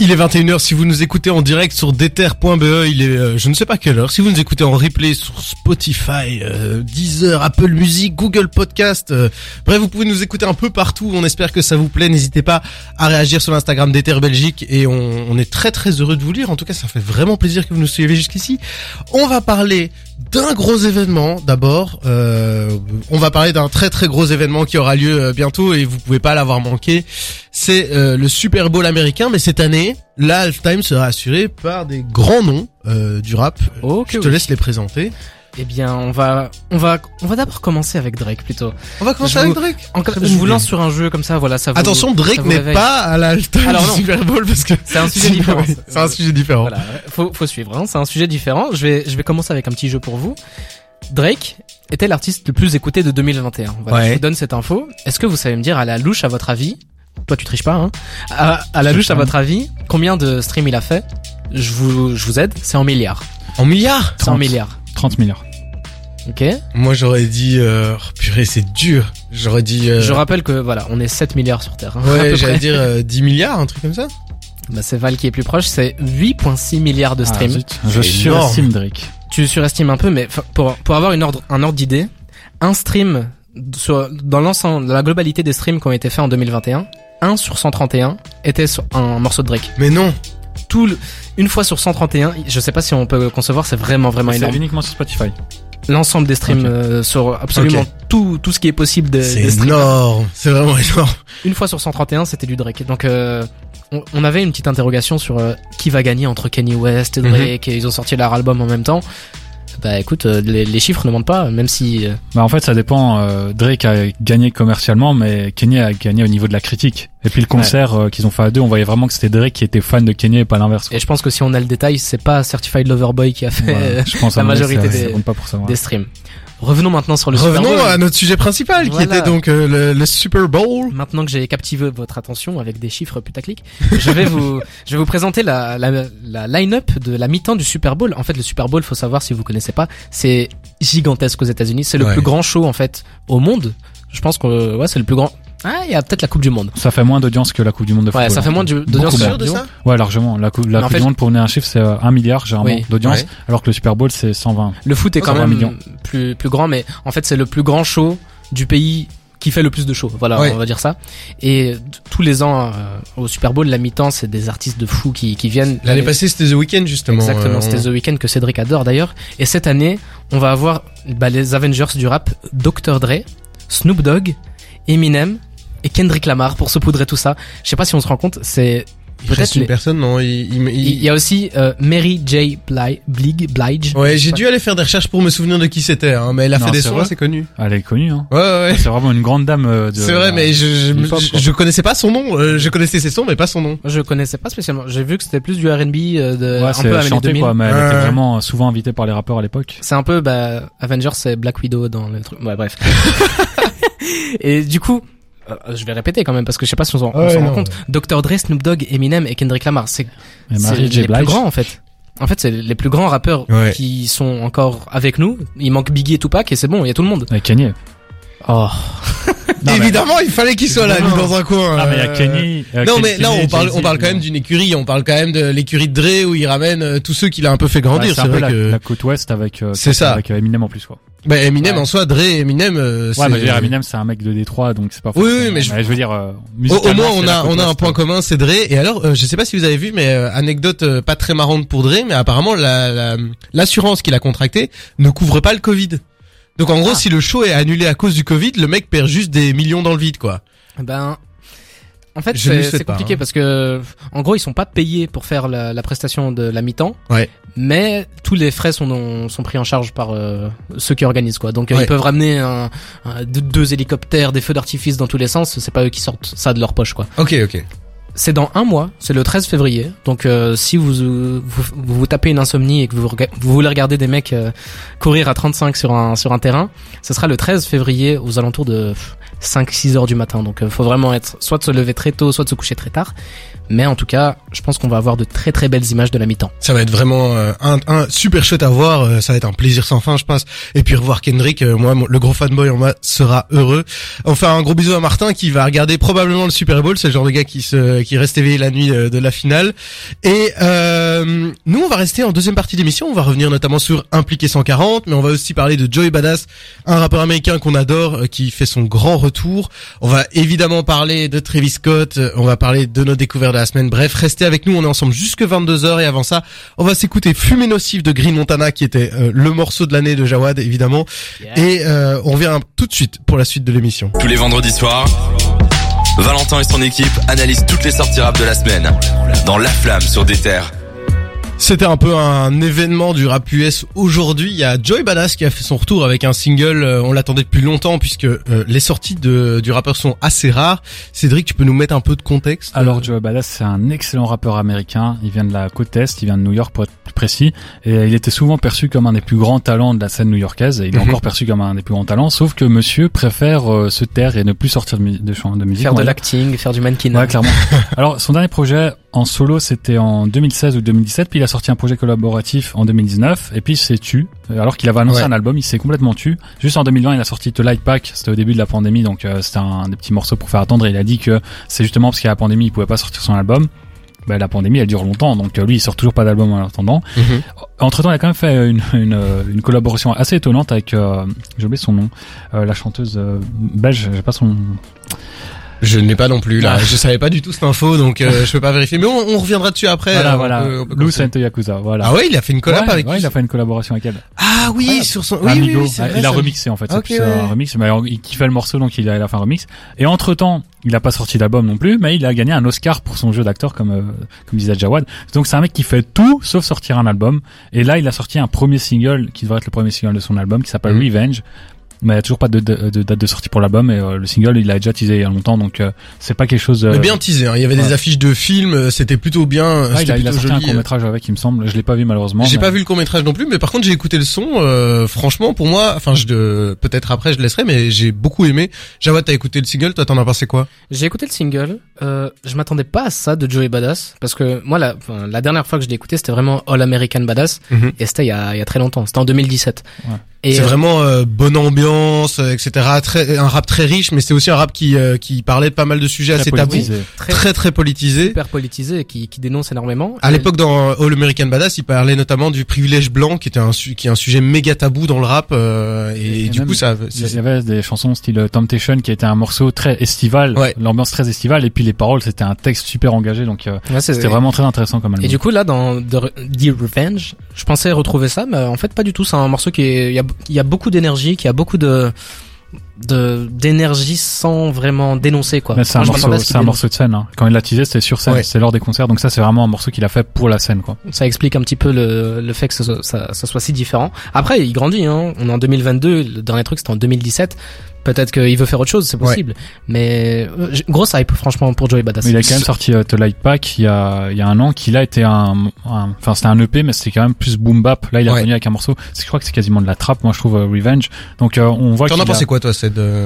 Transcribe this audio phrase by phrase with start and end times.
[0.00, 3.48] Il est 21h si vous nous écoutez en direct sur deter.be, il est euh, je
[3.48, 4.10] ne sais pas quelle heure.
[4.10, 9.28] Si vous nous écoutez en replay sur Spotify, euh, Deezer, Apple Music, Google Podcast, euh,
[9.64, 11.12] bref, vous pouvez nous écouter un peu partout.
[11.14, 12.08] On espère que ça vous plaît.
[12.08, 12.60] N'hésitez pas
[12.98, 16.32] à réagir sur l'Instagram d'Ether Belgique et on, on est très très heureux de vous
[16.32, 16.50] lire.
[16.50, 18.58] En tout cas, ça fait vraiment plaisir que vous nous suivez jusqu'ici.
[19.12, 19.92] On va parler
[20.32, 22.00] d'un gros événement d'abord.
[22.06, 22.76] Euh,
[23.10, 25.98] on va parler d'un très très gros événement qui aura lieu euh, bientôt et vous
[25.98, 27.04] pouvez pas l'avoir manqué.
[27.50, 29.83] C'est euh, le Super Bowl américain, mais cette année,
[30.16, 33.58] la halftime sera assurée par des grands noms euh, du rap.
[33.82, 34.32] Ok, Je te oui.
[34.32, 35.12] laisse les présenter.
[35.56, 38.72] Eh bien, on va, on va, on va d'abord commencer avec Drake plutôt.
[39.00, 39.76] On va commencer Je avec vous- Drake.
[39.94, 41.78] Encore, Très je vous lance sur un jeu comme ça, voilà, ça vous.
[41.78, 43.94] Attention, Drake n'est pas à la halftime Alors du non.
[43.94, 45.62] Super Bowl parce que C'est un sujet différent.
[45.86, 46.62] C'est un sujet différent.
[46.62, 47.76] Voilà, faut, faut suivre.
[47.78, 47.84] Hein.
[47.86, 48.70] C'est un sujet différent.
[48.72, 50.34] Je vais, je vais commencer avec un petit jeu pour vous.
[51.12, 51.56] Drake
[51.92, 53.76] était l'artiste le plus écouté de 2021.
[53.84, 54.08] Voilà, Ouais.
[54.08, 54.88] Je vous donne cette info.
[55.06, 56.78] Est-ce que vous savez me dire à la louche, à votre avis,
[57.26, 57.90] toi tu triches pas, hein
[58.30, 61.04] à, à la louche, à votre avis, combien de streams il a fait
[61.52, 62.52] Je vous, je vous aide.
[62.62, 63.22] C'est en milliards.
[63.58, 64.38] En milliards C'est en 30.
[64.40, 64.78] milliards.
[64.94, 65.44] 30 milliards.
[66.28, 66.42] Ok.
[66.74, 67.58] Moi j'aurais dit...
[67.58, 67.94] Euh...
[67.98, 69.12] oh, purée, c'est dur.
[69.30, 69.90] J'aurais dit...
[69.90, 71.96] euh, Je rappelle que voilà, on est 7 milliards sur Terre.
[71.96, 74.08] hein, Ouais, j'allais dire euh, 10 milliards, un truc comme ça.
[74.70, 75.66] Bah, c'est Val qui est plus proche.
[75.66, 77.62] C'est 8,6 milliards de Ah, streams.
[77.88, 79.10] Je surestime Drake.
[79.30, 82.06] tu surestimes un peu, mais pour, pour avoir une ordre, un ordre d'idée,
[82.62, 83.28] un stream
[83.76, 86.86] sur, dans l'ensemble, dans la globalité des streams qui ont été faits en 2021,
[87.24, 89.70] 1 sur 131 était un morceau de Drake.
[89.78, 90.12] Mais non.
[90.68, 90.98] Tout le-
[91.36, 94.38] une fois sur 131, je sais pas si on peut concevoir, c'est vraiment vraiment C'est
[94.38, 94.54] énorme.
[94.54, 95.30] uniquement sur Spotify.
[95.88, 100.26] L'ensemble des streams euh, sur absolument tout tout ce qui est possible de, C'est énorme.
[100.32, 101.10] C'est vraiment énorme.
[101.44, 102.86] Une fois sur 131, c'était du Drake.
[102.86, 103.44] Donc euh,
[103.92, 107.20] on, on avait une petite interrogation sur euh, qui va gagner entre Kanye West et
[107.22, 107.30] Mhm.
[107.30, 109.00] Drake et ils ont sorti leur album en même temps.
[109.82, 112.64] Bah écoute, euh, les, les chiffres ne mentent pas, même si euh, Bah en fait
[112.64, 113.18] ça dépend.
[113.18, 117.10] euh, Drake a gagné commercialement, mais Kanye a gagné au niveau de la critique.
[117.24, 119.28] Et puis le concert euh, qu'ils ont fait à deux, on voyait vraiment que c'était
[119.30, 120.88] Drake qui était fan de Kanye et pas l'inverse.
[120.92, 123.46] Et je pense que si on a le détail, c'est pas Certified Lover Boy qui
[123.46, 125.56] a fait euh, je pense la majorité des- ça compte pas pour ça.
[125.58, 125.66] ouais.
[125.66, 126.06] des streams.
[126.60, 127.88] Revenons maintenant sur le Super Revenons Bowl.
[127.88, 130.90] à notre sujet principal qui était donc euh, le, le Super Bowl.
[130.92, 133.62] Maintenant que j'ai captivé votre attention avec des chiffres putaclic,
[133.98, 137.64] je vais vous, je vais vous présenter la, la, la line-up de la mi-temps du
[137.64, 138.14] Super Bowl.
[138.16, 140.48] En fait, le Super Bowl, faut savoir si vous connaissez pas, c'est
[140.80, 141.84] gigantesque aux États-Unis.
[141.84, 142.12] C'est le Ouais.
[142.14, 143.74] plus grand show en fait au monde.
[144.10, 145.32] Je pense que ouais, c'est le plus grand.
[145.64, 146.70] Ah, il y a peut-être la Coupe du Monde.
[146.74, 148.30] Ça fait moins d'audience que la Coupe du Monde de Ouais, football.
[148.30, 149.28] ça fait moins de- d'audience que moins.
[149.28, 149.66] la Coupe du Monde.
[149.86, 150.36] Ouais, largement.
[150.38, 152.44] La, coupe, la Coupe fait- du Monde, pour donner un chiffre, c'est euh, 1 milliard
[152.46, 152.84] généralement Oui.
[152.90, 153.26] d'audience, Ouais.
[153.48, 154.72] alors que le Super Bowl, c'est 120.
[154.84, 155.74] Le foot est quand ça même un million.
[156.02, 158.18] plus plus grand, mais en fait c'est le plus grand show
[158.52, 159.08] du pays
[159.40, 160.10] qui fait le plus de shows.
[160.18, 160.52] Voilà, Ouais.
[160.54, 160.96] on va dire ça.
[161.42, 161.74] Et
[162.10, 162.70] tous les ans euh,
[163.18, 165.80] au Super Bowl, la mi-temps, c'est des artistes de fous qui, qui viennent.
[165.84, 167.18] L'année passée c'était The Weeknd justement.
[167.20, 169.14] Exactement, Euh, c'était on- The Weeknd que Cédric adore d'ailleurs.
[169.38, 169.98] Et cette année,
[170.32, 173.20] on va avoir bah, les Avengers du rap, Dr Dre,
[173.68, 174.34] Snoop Dogg,
[174.88, 175.38] Eminem
[175.84, 177.36] et Kendrick Lamar pour saupoudrer tout ça.
[177.62, 178.84] Je sais pas si on se rend compte, c'est
[179.28, 182.58] peut-être une les- personne non il, il- il- il y a aussi euh, Mary J.
[182.68, 183.94] Blige, Blige, Blige.
[183.94, 186.44] Ouais, j'ai dû aller faire des recherches pour me souvenir de qui c'était, hein, mais
[186.44, 187.46] elle a Non, fait des c'est sons assez connus.
[187.56, 188.26] Elle est connue, hein.
[188.30, 188.74] Ouais, ouais, ouais.
[188.76, 189.96] C'est vraiment une grande dame euh, de.
[189.96, 192.36] C'est vrai, mais je, je, je, connaissais pas son nom.
[192.38, 193.78] euh, je connaissais ses sons, mais pas son nom.
[193.84, 194.82] Je connaissais pas spécialement.
[194.88, 197.40] J'ai vu que c'était plus du R&B euh, de Ouais, un c'est peu chanté 2000.
[197.42, 199.78] quoi, mais elle était vraiment souvent invitée par les rappeurs à l'époque.
[199.80, 202.42] C'est un peu bah Avengers c'est Black Widow dans le truc.
[202.42, 202.76] Ouais bref.
[204.40, 205.00] et du coup,
[205.50, 207.36] euh, je vais répéter quand même parce que je sais pas si on s'en Ouais,
[207.36, 207.54] rend non.
[207.54, 207.70] compte.
[207.88, 210.06] Dr Dre, Snoop Dogg, Eminem et Kendrick Lamar, c'est
[210.50, 211.80] les plus grands en fait.
[212.20, 213.72] En fait, c'est les plus grands rappeurs Ouais.
[213.74, 215.36] qui sont encore avec nous.
[215.58, 217.26] Il manque Biggie et Tupac et c'est bon, il y a tout le monde.
[217.34, 217.72] Et Kanye.
[218.48, 218.68] Oh.
[219.66, 221.78] Non, mais- Évidemment, il fallait qu'il soit là, lui, dans un coin.
[221.80, 222.64] Ah, mais il y a Kanye.
[222.74, 225.14] euh, Non mais là on parle on parle quand même d'une écurie, on parle quand
[225.14, 227.66] même de l'écurie de Dre où il ramène euh, tous ceux qu'il a un peu
[227.66, 228.14] fait grandir.
[228.14, 229.62] c'est vrai la, que la côte ouest avec.
[229.62, 230.12] euh, C'est ça.
[230.12, 230.98] Avec euh, Eminem en plus quoi.
[231.24, 231.80] bah, Eminem Ouais.
[231.80, 232.76] en soi, Dre, Eminem.
[232.76, 235.02] euh, Ouais, c'est- mais je veux dire, Eminem c'est un mec de Détroit donc c'est
[235.02, 235.12] pas.
[235.14, 236.10] Oui, oui, forcément- mais je- veux dire.
[236.10, 236.32] euh,
[236.68, 238.50] Au, au moins on a on a un point commun, c'est Dre.
[238.68, 241.16] Et alors, euh, je sais pas si vous avez vu, mais euh, anecdote euh, pas
[241.16, 243.16] très marrante pour Dre, mais apparemment la- la-
[243.54, 245.88] l'assurance qu'il a contractée ne couvre pas le Covid.
[246.58, 246.94] Donc en gros, Ah.
[246.94, 249.82] si le show est annulé à cause du Covid, le mec perd juste des millions
[249.82, 250.40] dans le vide, quoi.
[250.78, 251.16] Ben,
[252.16, 253.16] en fait, c'est pas, compliqué hein.
[253.18, 253.80] parce que,
[254.12, 256.94] en gros, ils sont pas payés pour faire la, la prestation de la mi-temps.
[257.10, 257.28] Ouais.
[257.56, 260.48] Mais tous les frais sont sont pris en charge par euh,
[260.78, 261.50] ceux qui organisent quoi.
[261.52, 261.84] Donc euh, Ouais.
[261.84, 262.70] ils peuvent ramener un,
[263.04, 265.58] un- deux, deux hélicoptères, des feux d'artifice dans tous les sens.
[265.58, 267.06] C'est pas eux qui sortent ça de leur poche quoi.
[267.16, 267.64] Ok, ok.
[268.16, 269.90] C'est dans un mois, c'est le 13 février.
[270.04, 273.08] Donc euh, si vous, vous, tapez une insomnie et que vous,
[273.40, 274.52] voulez regarder des mecs euh,
[275.00, 276.70] courir à 35 sur un sur un terrain,
[277.02, 278.94] ce sera le 13 février aux alentours de
[279.42, 280.42] 5-6 heures du matin.
[280.42, 282.74] Donc euh, faut vraiment être soit de se lever très tôt, soit de se coucher
[282.74, 283.14] très tard.
[283.70, 286.18] Mais en tout cas, je pense qu'on va avoir de très très belles images de
[286.18, 286.52] la mi-temps.
[286.60, 289.02] Ça va être vraiment euh, un, un super chouette à voir.
[289.04, 290.44] euh, ça va être un plaisir sans fin, je pense.
[290.74, 293.84] Et puis revoir Kendrick, euh, moi, le gros fanboy en moi sera heureux.
[294.26, 296.98] Enfin, un gros bisou à Martin qui va regarder probablement le Super Bowl.
[296.98, 299.30] C'est le genre de gars qui se, qui reste éveillé la nuit euh, de la
[299.30, 299.72] finale.
[300.22, 303.06] Et euh, nous, on va rester en deuxième partie d'émission.
[303.06, 306.44] On va revenir notamment sur Impliqué 140, mais on va aussi parler de Joey Badass,
[306.84, 309.70] un rappeur américain qu'on adore, qui fait son grand retour.
[310.00, 312.18] On va évidemment parler de Travis Scott.
[312.18, 313.90] euh, On va parler de nos découvertes de la semaine.
[313.90, 314.76] Bref, restez avec nous.
[314.76, 316.42] On est ensemble jusque 22h et avant ça,
[316.78, 320.14] on va s'écouter Fumée nocive de Green Montana, qui était euh, le morceau de l'année
[320.16, 321.06] de Jawad, évidemment.
[321.56, 324.10] Et euh, on revient tout de suite pour la suite de l'émission.
[324.20, 325.06] Tous les vendredis soirs,
[326.18, 328.92] Valentin et son équipe analysent toutes les sorties rap de la semaine
[329.46, 330.70] dans La Flamme sur des terres.
[331.56, 334.50] C'était un peu un événement du rap US aujourd'hui.
[334.50, 336.82] Il y a Joey Badass qui a fait son retour avec un single.
[336.84, 340.82] euh, on l'attendait depuis longtemps puisque euh, les sorties de, du rappeur sont assez rares.
[341.12, 342.76] Cédric, tu peux nous mettre un peu de contexte?
[342.76, 345.16] Alors Joe Badass, c'est un excellent rappeur américain.
[345.22, 347.54] Il vient de la côte est, il vient de New York pour être plus précis.
[347.84, 350.82] Et il était souvent perçu comme un des plus grands talents de la scène new-yorkaise.
[350.82, 351.08] Et il est Mhm.
[351.08, 352.28] encore perçu comme un des plus grands talents.
[352.30, 355.18] Sauf que Monsieur préfère euh, se taire et ne plus sortir de, de,
[355.58, 355.84] de musique.
[355.84, 357.14] Faire de l'acting, faire du mannequin.
[357.14, 357.48] Ouais, clairement.
[357.96, 361.70] Alors, son dernier projet en solo, c'était en 2016 ou 2017, puis il a sorti
[361.70, 364.26] un projet collaboratif en 2019, et puis il s'est tu.
[364.50, 365.24] Alors qu'il avait annoncé Ouais.
[365.26, 366.36] un album, il s'est complètement tu.
[366.58, 369.02] Juste en 2020, il a sorti The Light Pack, c'était au début de la pandémie,
[369.04, 371.40] donc euh, c'était un des petits morceaux pour faire attendre, et il a dit que
[371.68, 373.68] c'est justement parce qu'il y a la pandémie, il pouvait pas sortir son album.
[374.26, 376.66] Ben, la pandémie, elle dure longtemps, donc euh, lui, il sort toujours pas d'album en
[376.66, 377.02] attendant.
[377.16, 377.42] Mhm.
[377.78, 380.92] Entre temps, il a quand même fait une, une, euh, une collaboration assez étonnante avec,
[380.94, 381.24] euh,
[381.58, 382.08] j'ai oublié son nom,
[382.54, 384.56] euh, la chanteuse euh, belge, j'ai pas son,
[385.82, 386.76] Je n'ai pas non plus là.
[386.78, 386.82] Ah.
[386.84, 388.98] Je savais pas du tout cette info, donc euh, je peux pas vérifier.
[388.98, 390.14] Mais on, on reviendra dessus après.
[390.14, 391.12] voilà, euh, on voilà, peut- on peut Lou continuer.
[391.12, 392.04] Santo Yakuza, voilà.
[392.08, 393.08] Ah ouais, il a fait une collab Ouais, avec.
[393.08, 394.14] ouais, il a fait une collaboration avec elle.
[394.36, 395.02] Ah oui, Ouais.
[395.04, 395.36] sur son.
[395.36, 395.80] Oui, oui, Amigo.
[395.82, 396.90] oui, vrai, il a remixé en fait.
[397.06, 399.40] C'est un remix, mais il kiffait le morceau donc il a, il a fait un
[399.40, 399.66] remix.
[399.98, 402.64] Et entre temps, il a pas sorti d'album non plus, mais il a gagné un
[402.64, 404.02] Oscar pour son jeu d'acteur comme euh,
[404.48, 405.04] comme disait Jawad.
[405.34, 407.40] Donc c'est un mec qui fait tout sauf sortir un album.
[407.72, 410.20] Et là, il a sorti un premier single qui devrait être le premier single de
[410.20, 411.04] son album qui s'appelle Mhm.
[411.04, 411.42] Revenge.
[412.04, 413.98] Mais il y a toujours pas de, de- de date de sortie pour l'album et
[413.98, 415.90] euh, le single il a déjà teasé il y a longtemps donc euh,
[416.20, 416.84] c'est pas quelque chose.
[416.84, 417.46] euh, Mais bien teasé.
[417.46, 417.54] Hein.
[417.56, 418.74] Il y avait des affiches de films.
[418.74, 419.64] euh, C'était plutôt bien.
[419.84, 420.64] ouais, il C'était a, il a plutôt sorti un joli.
[420.66, 421.66] court métrage avec il me semble.
[421.68, 422.44] Je l'ai pas vu malheureusement.
[422.44, 424.24] J'ai mais- pas vu le court métrage non plus, mais par contre j'ai écouté le
[424.24, 424.46] son.
[424.56, 428.70] euh, franchement, pour moi, enfin, je peut-être après je laisserai, mais j'ai beaucoup aimé.
[429.00, 430.68] Jawad, t'as écouté le single, toi t'en as pensé quoi?
[430.90, 431.78] J'ai écouté le single.
[432.02, 434.94] Euh, je m'attendais pas à ça de Joey Badass parce que moi la,
[435.40, 437.92] dernière fois que je l'ai écouté c'était vraiment All American Badass Mhm.
[437.98, 439.06] et c'était il y a, il y a très longtemps.
[439.06, 439.82] C'était en 2017.
[440.08, 440.14] Ouais.
[440.52, 442.70] C'est euh, vraiment euh, bonne ambiance, euh, etc.
[443.02, 445.74] Très, un rap très riche, mais c'est aussi un rap qui euh, qui parlait de
[445.74, 446.76] pas mal de sujets très assez tabous,
[447.16, 448.26] très, très très politisé.
[448.28, 450.16] super politisé et qui, qui dénonce énormément.
[450.22, 453.72] À l'époque, dans All American Badass, il parlait notamment du privilège blanc, qui était un
[453.72, 456.68] su- qui est un sujet méga tabou dans le rap, euh, et, Et du même,
[456.68, 456.94] coup, ça.
[457.14, 460.74] Il y avait des chansons style Temptation qui était un morceau très estival, Ouais.
[460.80, 464.00] l'ambiance très estivale et puis les paroles c'était un texte super engagé donc euh, Ouais,
[464.00, 465.24] c'était vraiment très intéressant comme album.
[465.24, 468.92] Et du coup là dans The, The Revenge, je pensais retrouver ça, mais en fait
[468.94, 469.24] pas du tout.
[469.24, 471.52] C'est un morceau qui est, il y a, il y a beaucoup d'énergie, qui a
[471.52, 472.12] beaucoup de
[473.06, 475.76] de d'énergie sans vraiment dénoncer quoi.
[475.84, 477.14] C'est un morceau, c'est un morceau de scène.
[477.14, 477.26] Hein.
[477.36, 478.42] Quand il l'a teasé, c'était sur scène, Ouais.
[478.42, 479.06] c'est lors des concerts.
[479.08, 480.96] Donc ça, c'est vraiment un morceau qu'il a fait pour la scène, quoi.
[481.10, 483.72] Ça explique un petit peu le, le fait que ça, soit- ça, ça soit si
[483.72, 484.10] différent.
[484.32, 485.06] Après, il grandit.
[485.06, 485.34] Hein.
[485.38, 486.22] On est en 2022.
[486.24, 487.56] Le dernier truc, c'était en 2017.
[488.04, 489.54] Peut-être qu'il veut faire autre chose, c'est possible.
[489.88, 492.24] Mais euh, grosse hype, franchement, pour Joey Badass.
[492.26, 494.42] Mais il a quand même sorti euh, The Light Pack il y a, il y
[494.42, 497.34] a un an, qui là était un, enfin c'était un EP, mais c'était quand même
[497.34, 498.06] plus boom bap.
[498.12, 498.36] Là, il est Ouais.
[498.40, 498.94] revenu avec un morceau.
[499.14, 500.22] c'est- Je crois que c'est quasiment de la trappe.
[500.22, 501.08] Moi, je trouve euh, Revenge.
[501.38, 503.24] Donc euh, on voit T'en as a- pensé quoi, toi, c'est de...